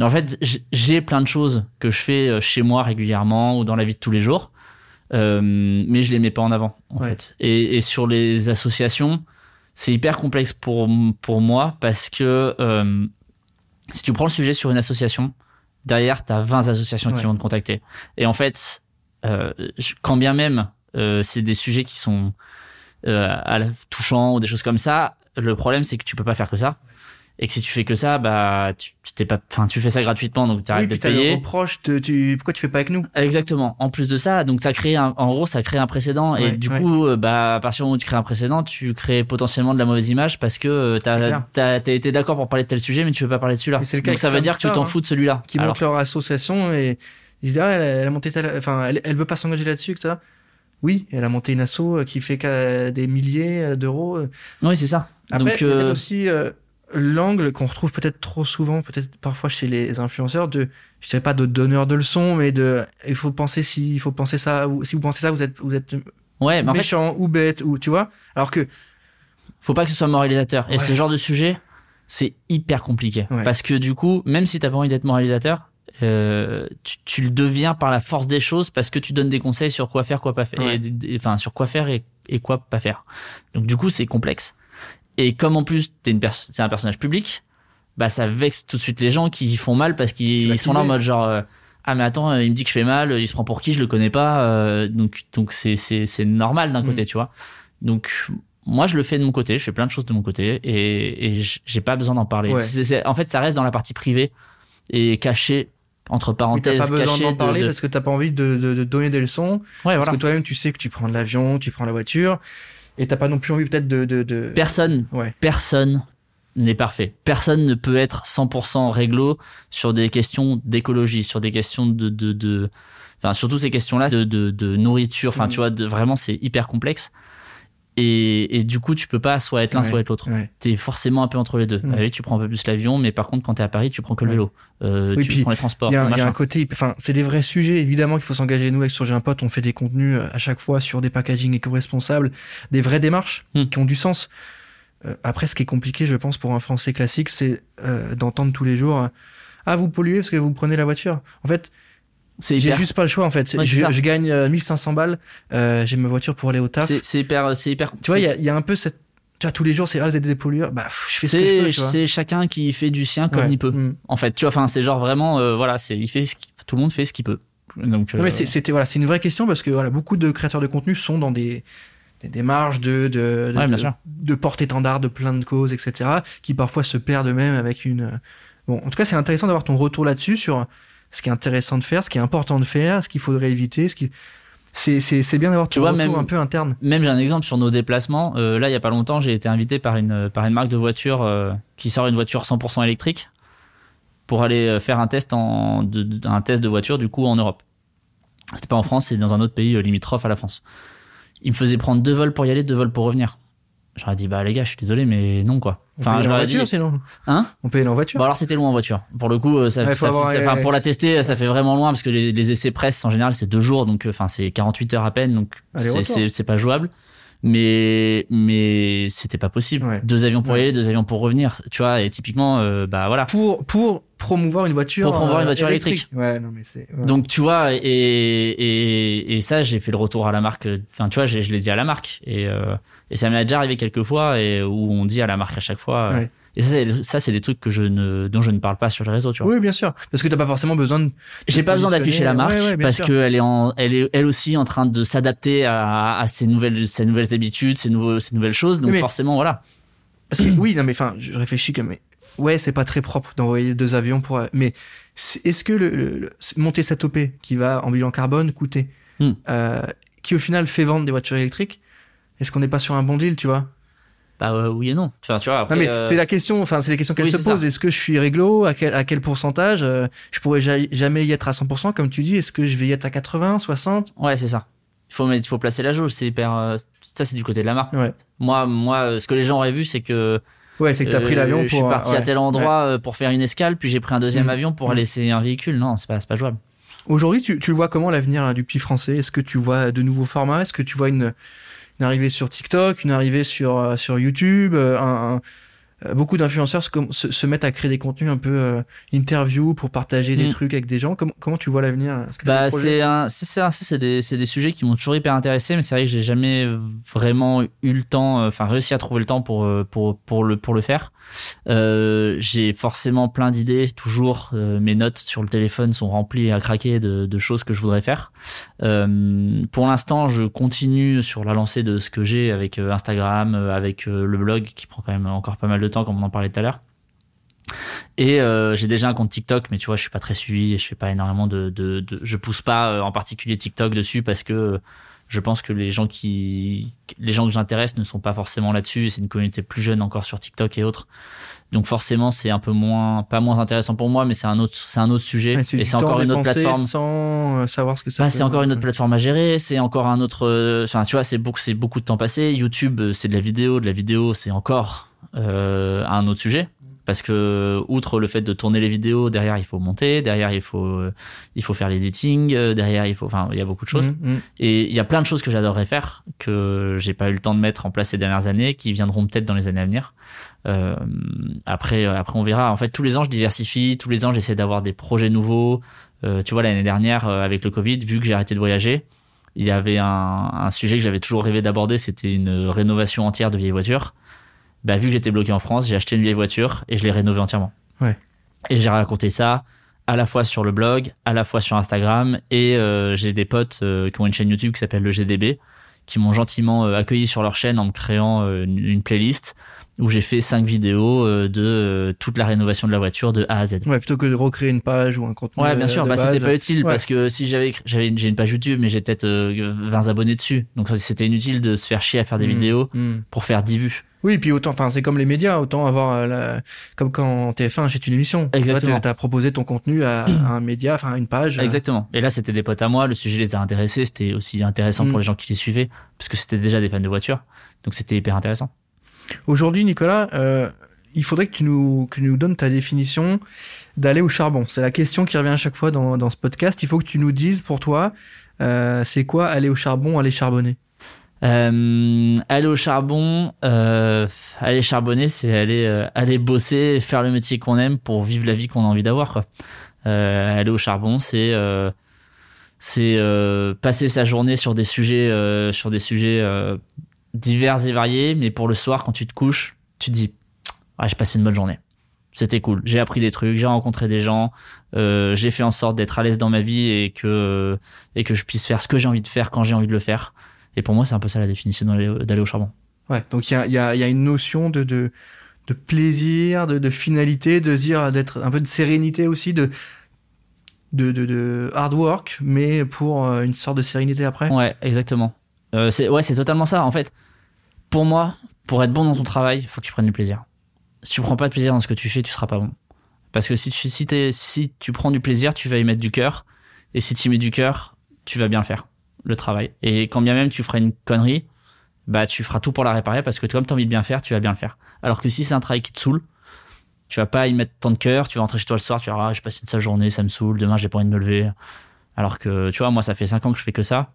[0.00, 0.38] En fait,
[0.72, 3.94] j'ai plein de choses que je fais euh, chez moi régulièrement ou dans la vie
[3.94, 4.52] de tous les jours,
[5.12, 6.78] euh, mais je les mets pas en avant.
[6.90, 7.34] En fait.
[7.40, 9.24] Et, sur les associations,
[9.74, 10.88] c'est hyper complexe pour,
[11.20, 13.06] pour moi parce que euh,
[13.92, 15.32] si tu prends le sujet sur une association,
[15.84, 17.82] derrière, tu as 20 associations qui vont te contacter.
[18.16, 18.82] Et en fait,
[20.02, 20.68] quand bien même
[21.22, 22.32] c'est des sujets qui sont
[23.06, 23.60] à
[23.90, 26.56] touchants ou des choses comme ça, le problème c'est que tu peux pas faire que
[26.56, 26.78] ça
[27.40, 30.02] et que si tu fais que ça bah tu t'es pas enfin tu fais ça
[30.02, 33.04] gratuitement donc tu arrêtes oui, d'être payé reproche tu pourquoi tu fais pas avec nous?
[33.14, 33.76] Exactement.
[33.78, 36.34] En plus de ça donc ça crée un, en gros ça crée un précédent.
[36.34, 38.92] Et du coup euh, bah à partir du moment où tu crées un précédent tu
[38.94, 42.64] crées potentiellement de la mauvaise image parce que euh, t'as as, été d'accord pour parler
[42.64, 43.78] de tel sujet mais tu veux pas parler de celui-là.
[44.04, 45.42] Donc ça veut dire que tu t'en hein, fous de celui-là.
[45.46, 46.98] qui montent leur association et
[47.42, 50.20] ils disent ah, elle, a monté enfin elle, elle veut pas s'engager là-dessus que ça
[50.80, 52.36] oui, elle a monté une asso euh, qui fait
[52.92, 54.20] des milliers d'euros.
[54.62, 55.08] Oui, c'est ça.
[55.28, 56.28] Après, Donc, peut-être aussi,
[56.94, 60.68] l'angle qu'on retrouve peut-être trop souvent, peut-être parfois chez les influenceurs, de,
[61.00, 64.12] je sais pas, de donneur de leçons, mais de, il faut penser si, il faut
[64.12, 65.94] penser ça, ou si vous pensez ça, vous êtes, vous êtes
[66.40, 68.10] ouais, mais méchant ou bête, ou tu vois.
[68.34, 68.66] Alors que.
[69.60, 70.70] Faut pas que ce soit moralisateur.
[70.70, 71.60] Et ce genre de sujet,
[72.06, 73.26] c'est hyper compliqué.
[73.44, 75.68] Parce que du coup, même si t'as pas envie d'être moralisateur,
[76.02, 76.68] euh,
[77.04, 79.88] tu, le deviens par la force des choses parce que tu donnes des conseils sur
[79.88, 80.60] quoi faire, quoi pas faire,
[81.16, 83.04] enfin sur quoi faire et, et, quoi pas faire.
[83.54, 84.54] Donc du coup, c'est complexe.
[85.18, 87.42] Et comme en plus t'es une c'est un personnage public,
[87.98, 90.80] bah ça vexe tout de suite les gens qui font mal parce qu'ils sont là
[90.80, 91.42] en mode genre euh,
[91.84, 93.74] ah mais attends il me dit que je fais mal, il se prend pour qui,
[93.74, 97.06] je le connais pas, euh, donc donc c'est c'est normal d'un côté mm.
[97.06, 97.30] tu vois.
[97.82, 98.28] Donc
[98.64, 100.60] moi je le fais de mon côté, je fais plein de choses de mon côté
[100.62, 102.54] et et j'ai pas besoin d'en parler.
[103.04, 104.30] en fait ça reste dans la partie privée
[104.90, 105.68] et caché
[106.10, 106.78] entre parenthèses.
[106.78, 109.62] T'as pas besoin d'en parler parce que t'as pas envie de, donner des leçons.
[109.84, 112.38] Ouais, parce que toi-même tu sais que tu prends de l'avion, tu prends la voiture
[112.98, 115.34] et t'as pas non plus envie peut-être de, de, de, Personne, ouais.
[115.40, 116.02] personne
[116.56, 117.14] n'est parfait.
[117.24, 119.38] Personne ne peut être 100% réglo
[119.70, 122.70] sur des questions d'écologie, sur des questions de, de, de,
[123.18, 125.30] enfin surtout ces questions-là de, de, de nourriture.
[125.30, 125.50] Enfin, mm.
[125.50, 127.12] tu vois, de, vraiment c'est hyper complexe.
[127.98, 130.28] Et, et, du coup, tu peux pas soit être l'un, soit être l'autre.
[130.60, 131.82] Tu es forcément un peu entre les deux.
[132.10, 134.02] Tu prends un peu plus l'avion, mais par contre, quand tu es à Paris, tu
[134.02, 134.52] prends que le vélo.
[134.82, 135.90] Euh, tu prends les transports.
[135.90, 137.80] Il y, a un côté, enfin, c'est des vrais sujets.
[137.80, 138.70] Évidemment qu'il faut s'engager.
[138.70, 141.10] Nous, avec Sur un pote, on fait des contenus euh, à chaque fois sur des
[141.10, 142.30] packaging éco-responsables,
[142.70, 143.64] des vraies démarches mm.
[143.66, 144.28] qui ont du sens.
[145.04, 148.52] Euh, après, ce qui est compliqué, je pense, pour un Français classique, c'est euh, d'entendre
[148.52, 149.08] tous les jours
[149.66, 151.20] Ah, vous polluez parce que vous prenez la voiture.
[151.44, 151.72] En fait,
[152.40, 153.62] j'ai juste pas le choix en fait.
[153.64, 155.18] je, je, gagne 1500 euh, balles,
[155.52, 156.90] euh, j'ai ma voiture pour aller au taf.
[157.02, 157.92] C'est hyper, c'est hyper.
[158.02, 159.00] Tu vois, il y a, y a, un peu cette.
[159.38, 160.72] Tu vois, tous les jours, c'est ah, vous êtes des pollueurs.
[160.72, 161.86] Bah, je fais ce que je peux.
[161.86, 163.70] C'est chacun qui fait du sien comme il peut.
[163.70, 163.96] Mm.
[164.08, 166.34] En fait, tu vois, enfin, c'est genre vraiment, euh, voilà, c'est, il fait ce
[166.66, 167.38] tout le monde fait ce qu'il peut.
[167.76, 168.14] Donc.
[168.14, 170.66] Non, mais c'était voilà, c'est une vraie question parce que voilà, beaucoup de créateurs de
[170.66, 171.64] contenu sont dans des
[172.20, 176.10] des démarches de de, de, de, de porte-étendard de plein de causes, etc.,
[176.42, 178.20] qui parfois se perdent eux-mêmes avec une.
[178.66, 180.66] Bon, en tout cas, c'est intéressant d'avoir ton retour là-dessus sur
[181.10, 183.50] ce qui est intéressant de faire, ce qui est important de faire, ce qu'il faudrait
[183.50, 184.10] éviter, ce qui
[184.72, 186.76] c'est bien d'avoir tu vois même un peu interne.
[186.82, 188.34] Même j'ai un exemple sur nos déplacements.
[188.36, 190.68] Euh, là, il y a pas longtemps, j'ai été invité par une par une marque
[190.68, 193.28] de voiture euh, qui sort une voiture 100% électrique
[194.26, 197.36] pour aller euh, faire un test en de, un test de voiture du coup en
[197.36, 197.62] Europe.
[198.54, 200.62] C'était pas en France, c'est dans un autre pays limitrophe à la France.
[201.42, 203.38] Il me faisait prendre deux vols pour y aller, deux vols pour revenir.
[203.98, 205.84] J'aurais dit bah les gars, je suis désolé mais non quoi.
[206.00, 206.66] Enfin, je en voiture dit...
[206.66, 207.00] sinon.
[207.26, 207.46] Hein?
[207.64, 208.18] On peut aller en voiture.
[208.18, 209.00] Bon alors c'était loin en voiture.
[209.18, 209.84] Pour le coup, ça,
[210.62, 213.46] pour la tester, ça fait vraiment loin parce que les, essais presse en général c'est
[213.46, 216.88] deux jours donc enfin c'est 48 heures à peine donc c'est pas jouable.
[217.42, 220.00] Mais mais c'était pas possible.
[220.02, 221.62] Deux avions pour y aller, deux avions pour revenir.
[221.70, 223.26] Tu vois et typiquement euh, bah voilà.
[223.26, 225.04] Pour pour promouvoir une voiture.
[225.04, 226.08] Pour promouvoir une voiture euh, électrique.
[226.12, 226.88] Ouais non mais c'est.
[227.06, 230.68] Donc tu vois et et, et ça j'ai fait le retour à la marque.
[230.92, 232.74] Enfin tu vois je l'ai dit à la marque et euh,
[233.10, 235.60] et ça m'est déjà arrivé quelques fois et où on dit à la marque à
[235.60, 236.12] chaque fois.
[236.12, 239.04] Euh, et ça, c'est des trucs que je ne, dont je ne parle pas sur
[239.04, 239.52] les réseaux, tu vois.
[239.52, 239.94] Oui, bien sûr.
[240.10, 241.10] Parce que t'as pas forcément besoin de.
[241.46, 244.64] J'ai pas besoin d'afficher la marque parce qu'elle est en, elle est elle aussi en
[244.64, 248.80] train de s'adapter à, à ces nouvelles, ces nouvelles habitudes, ces nouveaux, ces nouvelles choses.
[248.80, 249.62] Donc forcément, voilà.
[250.28, 251.94] Parce que oui, non, mais enfin, je réfléchis comme,
[252.38, 254.74] ouais, c'est pas très propre d'envoyer deux avions pour, mais
[255.44, 258.88] est-ce que le, monter cette OP qui va en bilan carbone coûter,
[259.20, 259.32] hmm.
[259.48, 259.82] euh,
[260.22, 261.80] qui au final fait vendre des voitures électriques,
[262.40, 263.66] est-ce qu'on n'est pas sur un bon deal, tu vois?
[264.38, 265.10] Bah euh, oui et non.
[265.26, 266.62] Vois, tu vois après, mais euh, c'est la question.
[266.62, 267.64] Enfin, c'est la question qu'elle se pose.
[267.64, 268.64] Est-ce que je suis réglo?
[268.66, 269.82] À quel, à quel pourcentage?
[269.82, 272.36] Euh, Je pourrais jamais y être à 100%, comme tu dis.
[272.36, 274.66] Est-ce que je vais y être à 80, 60 Ouais, c'est ça.
[275.10, 276.12] Il faut il faut placer la jauge.
[276.12, 276.76] C'est hyper.
[277.14, 277.92] ça, c'est du côté de la marque.
[277.94, 278.12] Ouais.
[278.38, 280.40] Moi, moi, ce que les gens auraient vu, c'est que.
[280.78, 281.68] Ouais, c'est que t'as pris l'avion pour.
[281.68, 284.46] Je suis parti à tel endroit pour faire une escale, puis j'ai pris un deuxième
[284.46, 284.50] mm.
[284.50, 284.94] avion pour mm.
[284.94, 285.78] laisser un véhicule.
[285.78, 286.58] Non, c'est pas, pas jouable.
[287.06, 289.16] Aujourd'hui, tu, tu le vois comment l'avenir hein, du petit français?
[289.16, 290.62] Est-ce que tu vois de nouveaux formats?
[290.62, 291.32] Est-ce que tu vois une
[291.98, 295.38] une arrivée sur TikTok, une arrivée sur euh, sur YouTube, euh, un, euh,
[296.14, 298.82] beaucoup d'influenceurs se, se, mettent à créer des contenus un peu euh,
[299.12, 300.50] interview pour partager des mm.
[300.50, 301.16] trucs avec des gens.
[301.16, 302.26] Comment, comment tu vois l'avenir?
[302.44, 306.10] Bah c'est ça, c'est des, sujets qui m'ont toujours hyper intéressé, mais c'est vrai que
[306.10, 306.66] j'ai jamais
[307.12, 310.74] vraiment eu le temps, enfin réussi à trouver le temps pour pour pour le pour
[310.74, 311.12] le faire.
[311.68, 317.00] Euh, j'ai forcément plein d'idées, toujours mes notes sur le téléphone sont remplies à craquer
[317.00, 318.32] de, de choses que je voudrais faire.
[318.82, 324.06] Euh, pour l'instant, je continue sur la lancée de ce que j'ai avec Instagram, avec
[324.06, 326.50] le blog qui prend quand même encore pas mal de temps, comme on en parlait
[326.50, 326.80] tout à l'heure.
[328.16, 330.74] Et euh, j'ai déjà un compte TikTok, mais tu vois, je suis pas très suivi
[330.74, 334.22] et je fais pas énormément de, de, je pousse pas euh, en particulier TikTok dessus
[334.22, 334.80] parce que
[335.28, 339.10] je pense que les gens qui, les gens que j'intéresse ne sont pas forcément là-dessus.
[339.10, 341.06] C'est une communauté plus jeune encore sur TikTok et autres.
[341.70, 344.74] Donc forcément, c'est un peu moins, pas moins intéressant pour moi, mais c'est un autre,
[344.74, 345.52] c'est un autre sujet.
[345.52, 346.80] et c'est encore une autre plateforme.
[346.80, 348.22] Sans euh, savoir ce que c'est.
[348.22, 349.58] Bah, c'est encore une autre plateforme à gérer.
[349.58, 352.52] C'est encore un autre, enfin, tu vois, c'est beaucoup, c'est beaucoup de temps passé.
[352.52, 356.68] YouTube, c'est de la vidéo, de la vidéo, c'est encore euh, un autre sujet.
[357.04, 360.60] Parce que outre le fait de tourner les vidéos derrière il faut monter derrière il
[360.60, 361.14] faut euh,
[361.56, 364.08] il faut faire l'editing euh, derrière il faut enfin il y a beaucoup de choses.
[364.08, 364.40] Mmh, mmh.
[364.58, 367.38] et il y a plein de choses que j'adorerais faire que j'ai pas eu le
[367.38, 369.86] temps de mettre en place ces dernières années qui viendront peut-être dans les années à
[369.86, 370.12] venir.
[371.64, 372.70] Après après on verra.
[372.70, 373.96] En fait tous les ans je diversifie.
[373.96, 375.80] Tous les ans j'essaie d'avoir des projets nouveaux.
[376.44, 379.06] Tu vois l'année dernière avec le covid vu que j'ai arrêté de voyager
[379.56, 381.96] il y avait un, un sujet que j'avais toujours rêvé d'aborder.
[381.96, 384.14] C'était une rénovation entière de vieilles voitures
[384.88, 387.10] bah, vu que j'étais bloqué en France, j'ai acheté une vieille voiture et je l'ai
[387.10, 387.72] rénovée entièrement.
[388.00, 388.16] Ouais.
[388.70, 389.64] Et j'ai raconté ça
[390.06, 393.44] à la fois sur le blog, à la fois sur Instagram, et euh, j'ai des
[393.44, 395.58] potes euh, qui ont une chaîne YouTube qui s'appelle le GDB,
[396.06, 399.54] qui m'ont gentiment euh, accueilli sur leur chaîne en me créant une, playlist
[399.98, 403.66] où j'ai fait cinq vidéos de toute la rénovation de la voiture de A à
[403.66, 403.80] Z.
[403.84, 405.62] Ouais, plutôt que de recréer une page ou un contenu.
[405.62, 408.52] Ouais, bien sûr, bah c'était pas utile parce que si j'avais j'avais j'ai une page
[408.52, 410.66] YouTube mais j'ai peut-être 20 abonnés dessus.
[410.76, 412.50] Donc c'était inutile de se faire chier à faire des mmh.
[412.50, 413.14] vidéos mmh.
[413.30, 414.07] pour faire 10 vues.
[414.24, 416.60] Oui, puis autant, enfin, c'est comme les médias, autant avoir, euh, la,
[416.96, 418.50] comme quand TF1 achète une émission.
[418.52, 419.00] Exactement.
[419.00, 421.58] Tu as proposé ton contenu à, un média, enfin, une page.
[421.58, 422.08] Exactement.
[422.12, 425.04] Et là, c'était des potes à moi, le sujet les a intéressés, c'était aussi intéressant
[425.04, 425.20] pour mm.
[425.20, 425.88] les gens qui les suivaient,
[426.18, 427.42] parce que c'était déjà des fans de voitures.
[427.84, 428.70] Donc c'était hyper intéressant.
[429.46, 430.68] Aujourd'hui, Nicolas, euh,
[431.14, 433.40] il faudrait que tu nous, que nous donnes ta définition
[433.96, 434.64] d'aller au charbon.
[434.66, 436.82] C'est la question qui revient à chaque fois dans, dans ce podcast.
[436.82, 438.12] Il faut que tu nous dises pour toi,
[438.60, 440.76] euh, c'est quoi aller au charbon, aller charbonner?
[441.44, 444.26] Euh, aller au charbon, euh,
[444.58, 448.54] aller charbonner, c'est aller euh, aller bosser, faire le métier qu'on aime pour vivre la
[448.54, 449.32] vie qu'on a envie d'avoir.
[449.32, 449.46] Quoi.
[450.06, 451.90] Euh, aller au charbon, c'est euh,
[452.80, 453.18] c'est
[453.80, 455.30] passer sa journée sur des sujets
[455.72, 456.44] sur des sujets
[457.34, 460.32] divers et variés, mais pour le soir quand tu te couches, tu te dis
[460.98, 461.78] ouais, j'ai passé une bonne journée.
[462.34, 462.82] C'était cool.
[462.84, 464.52] J'ai appris des trucs, j'ai rencontré des gens,
[464.94, 467.78] j'ai fait en sorte d'être à l'aise dans ma vie et que
[468.16, 469.92] et que je puisse faire ce que j'ai envie de faire quand j'ai envie de
[469.92, 470.34] le faire.
[470.76, 472.70] Et pour moi, c'est un peu ça la définition d'aller au charbon.
[473.08, 475.10] Ouais, donc il y a, y, a, y a, une notion de, de,
[475.66, 479.70] de plaisir, de, de, finalité, de dire d'être un peu de sérénité aussi, de
[480.92, 484.48] de, de, hard work, mais pour euh, une sorte de sérénité après.
[484.50, 485.34] Ouais, exactement.
[485.74, 486.84] Euh, c'est ouais, c'est totalement ça.
[486.84, 487.12] En fait,
[487.90, 490.44] pour moi, pour être bon dans ton travail, il faut que tu prennes du plaisir.
[491.02, 492.70] Si tu prends pas de plaisir dans ce que tu fais, tu seras pas bon.
[493.32, 496.10] Parce que si tu, si, si tu prends du plaisir, tu vas y mettre du
[496.10, 496.44] cœur.
[496.94, 498.86] Et si tu y mets du cœur, tu vas bien le faire,
[499.28, 499.70] le travail.
[499.82, 501.44] Et quand bien même tu feras une connerie,
[502.06, 504.02] bah tu feras tout pour la réparer parce que comme tu as envie de bien
[504.02, 504.78] faire, tu vas bien le faire.
[505.02, 506.22] Alors que si c'est un travail qui te saoule,
[507.08, 509.00] tu vas pas y mettre tant de cœur, tu vas rentrer chez toi le soir,
[509.00, 511.06] tu vas ah, j'ai passé une sale journée, ça me saoule, demain j'ai pas envie
[511.06, 511.50] de me lever.
[512.16, 514.12] Alors que, tu vois, moi, ça fait 5 ans que je fais que ça.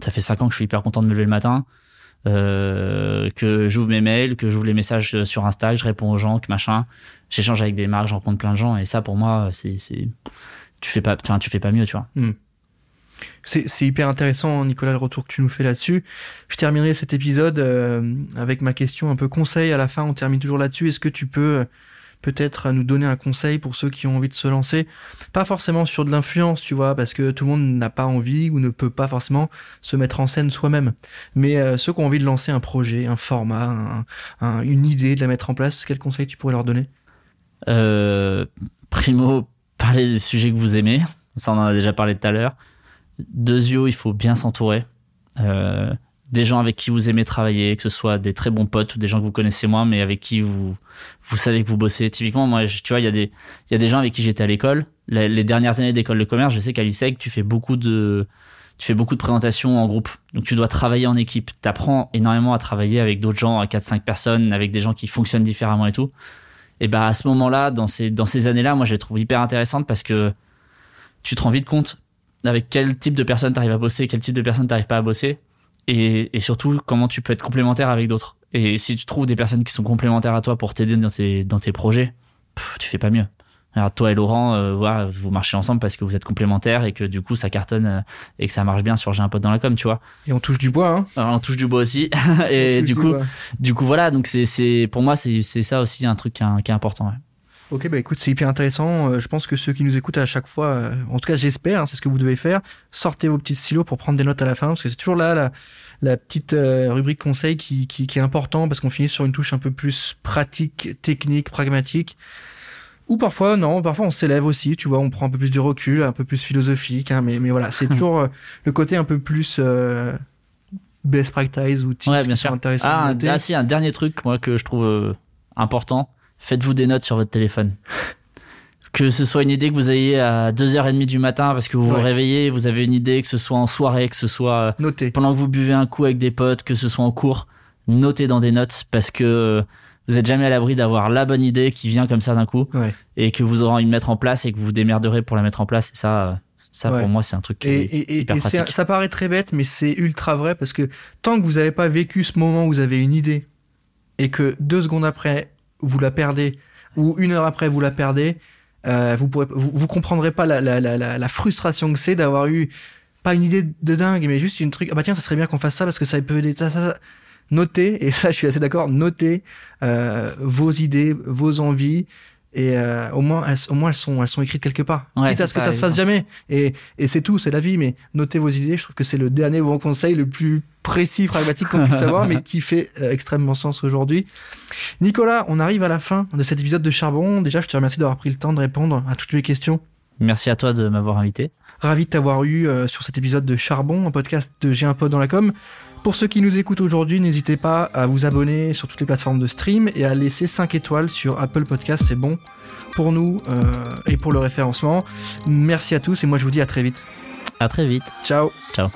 [0.00, 1.64] Ça fait 5 ans que je suis hyper content de me lever le matin,
[2.26, 6.18] euh, que j'ouvre mes mails, que j'ouvre les messages sur Insta, que je réponds aux
[6.18, 6.86] gens, que machin.
[7.30, 9.76] J'échange avec des marques, je rencontre plein de gens, et ça, pour moi, c'est,
[10.80, 12.08] tu fais pas, tu fais pas mieux, tu vois.
[12.16, 12.32] Hmm.
[13.44, 16.04] C'est hyper intéressant, Nicolas, le retour que tu nous fais là-dessus.
[16.48, 20.02] Je terminerai cet épisode euh, avec ma question un peu conseil à la fin.
[20.02, 20.88] On termine toujours là-dessus.
[20.88, 21.66] Est-ce que tu peux
[22.22, 24.86] peut-être nous donner un conseil pour ceux qui ont envie de se lancer?
[25.32, 28.50] Pas forcément sur de l'influence, tu vois, parce que tout le monde n'a pas envie
[28.50, 29.50] ou ne peut pas forcément
[29.80, 30.92] se mettre en scène soi-même.
[31.34, 34.04] Mais euh, ceux qui ont envie de lancer un projet, un format,
[34.40, 36.88] une idée, de la mettre en place, quel conseil tu pourrais leur donner?
[37.68, 38.46] Euh,
[38.90, 39.48] Primo,
[39.78, 41.02] parlez des sujets que vous aimez.
[41.36, 42.54] Ça, on en a déjà parlé tout à l'heure.
[43.32, 44.84] Deuxio, il faut bien s'entourer.
[45.38, 45.92] Euh,
[46.32, 48.98] des gens avec qui vous aimez travailler, que ce soit des très bons potes ou
[48.98, 50.76] des gens que vous connaissez moins, mais avec qui vous,
[51.28, 52.08] vous savez que vous bossez.
[52.08, 53.32] Typiquement, moi, tu vois, il y, a des,
[53.70, 54.86] y a des gens avec qui j'étais à l'école.
[55.08, 58.28] Les, dernières années d'école de commerce, je sais qu'à l'ISEC, tu fais beaucoup de,
[58.78, 60.08] tu fais beaucoup de présentations en groupe.
[60.32, 61.50] Donc, tu dois travailler en équipe.
[61.60, 65.08] Tu apprends énormément à travailler avec d'autres gens, à 4-5 personnes, avec des gens qui
[65.08, 66.12] fonctionnent différemment et tout.
[66.78, 69.40] Et bah, à ce moment-là, dans ces, dans ces années-là, moi, je les trouve hyper
[69.40, 70.32] intéressantes parce que
[71.24, 71.98] tu te rends vite compte
[72.44, 75.02] avec quel type de personne t'arrives à bosser, quel type de personne t'arrives pas à
[75.02, 75.38] bosser,
[75.86, 78.36] et, et, surtout comment tu peux être complémentaire avec d'autres.
[78.52, 81.44] Et si tu trouves des personnes qui sont complémentaires à toi pour t'aider dans tes,
[81.44, 82.14] dans tes projets,
[82.78, 83.26] tu fais pas mieux.
[83.72, 87.04] Alors toi et Laurent, euh, vous marchez ensemble parce que vous êtes complémentaires et que
[87.04, 88.00] du coup ça cartonne euh,
[88.40, 90.00] et que ça marche bien sur J'ai un pote dans la com, tu vois.
[90.26, 91.06] Et on touche du bois, hein.
[91.16, 92.10] Alors, on touche du bois aussi.
[92.50, 93.14] et du coup,
[93.60, 96.62] du coup voilà, donc c'est, pour moi c'est, c'est ça aussi un truc qui est,
[96.64, 97.06] qui est important.
[97.06, 97.14] Ouais.
[97.70, 99.10] Ok, bah écoute, c'est hyper intéressant.
[99.10, 101.36] Euh, je pense que ceux qui nous écoutent à chaque fois, euh, en tout cas
[101.36, 102.60] j'espère, hein, c'est ce que vous devez faire,
[102.90, 105.14] sortez vos petits stylos pour prendre des notes à la fin, parce que c'est toujours
[105.14, 105.52] là la,
[106.02, 109.30] la petite euh, rubrique conseil qui, qui, qui, est important, parce qu'on finit sur une
[109.30, 112.16] touche un peu plus pratique, technique, pragmatique.
[113.06, 115.60] Ou parfois, non, parfois on s'élève aussi, tu vois, on prend un peu plus de
[115.60, 118.26] recul, un peu plus philosophique, hein, mais, mais voilà, c'est toujours
[118.64, 119.60] le côté un peu plus
[121.04, 122.52] best practice ou tips ouais, bien sûr.
[122.52, 122.88] intéressant.
[122.90, 125.14] Ah, un, ah, si, un dernier truc, moi, que je trouve
[125.54, 126.10] important
[126.40, 127.76] faites-vous des notes sur votre téléphone.
[128.92, 131.86] que ce soit une idée que vous ayez à 2h30 du matin parce que vous
[131.86, 135.10] vous réveillez, vous avez une idée, que ce soit en soirée, que ce soit euh,
[135.12, 137.46] pendant que vous buvez un coup avec des potes, que ce soit en cours,
[137.86, 139.62] notez dans des notes parce que euh,
[140.08, 142.68] vous n'êtes jamais à l'abri d'avoir la bonne idée qui vient comme ça d'un coup
[143.16, 145.36] et que vous aurez envie de mettre en place et que vous vous démerderez pour
[145.36, 145.90] la mettre en place.
[145.90, 146.34] Et ça, euh,
[146.72, 148.68] ça pour moi, c'est un truc et, hyper pratique.
[148.70, 150.88] ça paraît très bête, mais c'est ultra vrai parce que
[151.22, 153.46] tant que vous n'avez pas vécu ce moment où vous avez une idée
[154.18, 155.52] et que deux secondes après,
[155.82, 156.58] vous la perdez,
[156.96, 158.36] ou une heure après vous la perdez,
[158.86, 162.70] euh, vous, pourrez, vous, comprendrez pas la, la, la, la frustration que c'est d'avoir eu
[163.22, 164.88] pas une idée de dingue, mais juste une truc.
[164.90, 166.54] Ah bah tiens, ça serait bien qu'on fasse ça parce que ça peut aider.
[166.56, 166.96] Ça, ça,
[167.50, 169.42] Notez, et ça je suis assez d'accord, notez
[169.82, 172.06] euh, vos idées, vos envies,
[172.52, 175.06] et euh, au moins elles, au moins elles sont elles sont écrites quelque part.
[175.16, 176.26] Ouais, quitte à ce que ça se fasse jamais.
[176.48, 177.76] Et, et c'est tout c'est la vie.
[177.76, 178.76] Mais notez vos idées.
[178.76, 182.24] Je trouve que c'est le dernier bon conseil le plus précis pragmatique qu'on puisse avoir
[182.28, 184.26] mais qui fait euh, extrêmement sens aujourd'hui.
[185.00, 187.42] Nicolas on arrive à la fin de cet épisode de Charbon.
[187.42, 189.80] Déjà je te remercie d'avoir pris le temps de répondre à toutes mes questions.
[190.18, 191.50] Merci à toi de m'avoir invité.
[191.78, 194.94] Ravi de t'avoir eu euh, sur cet épisode de Charbon un podcast de J'ai un
[194.94, 195.52] pote dans la com
[196.02, 199.38] pour ceux qui nous écoutent aujourd'hui, n'hésitez pas à vous abonner sur toutes les plateformes
[199.38, 202.38] de stream et à laisser 5 étoiles sur Apple Podcast, c'est bon
[202.92, 203.60] pour nous euh,
[204.06, 205.04] et pour le référencement.
[205.48, 207.02] Merci à tous et moi je vous dis à très vite.
[207.60, 208.04] À très vite.
[208.24, 208.50] Ciao.
[208.74, 208.88] Ciao.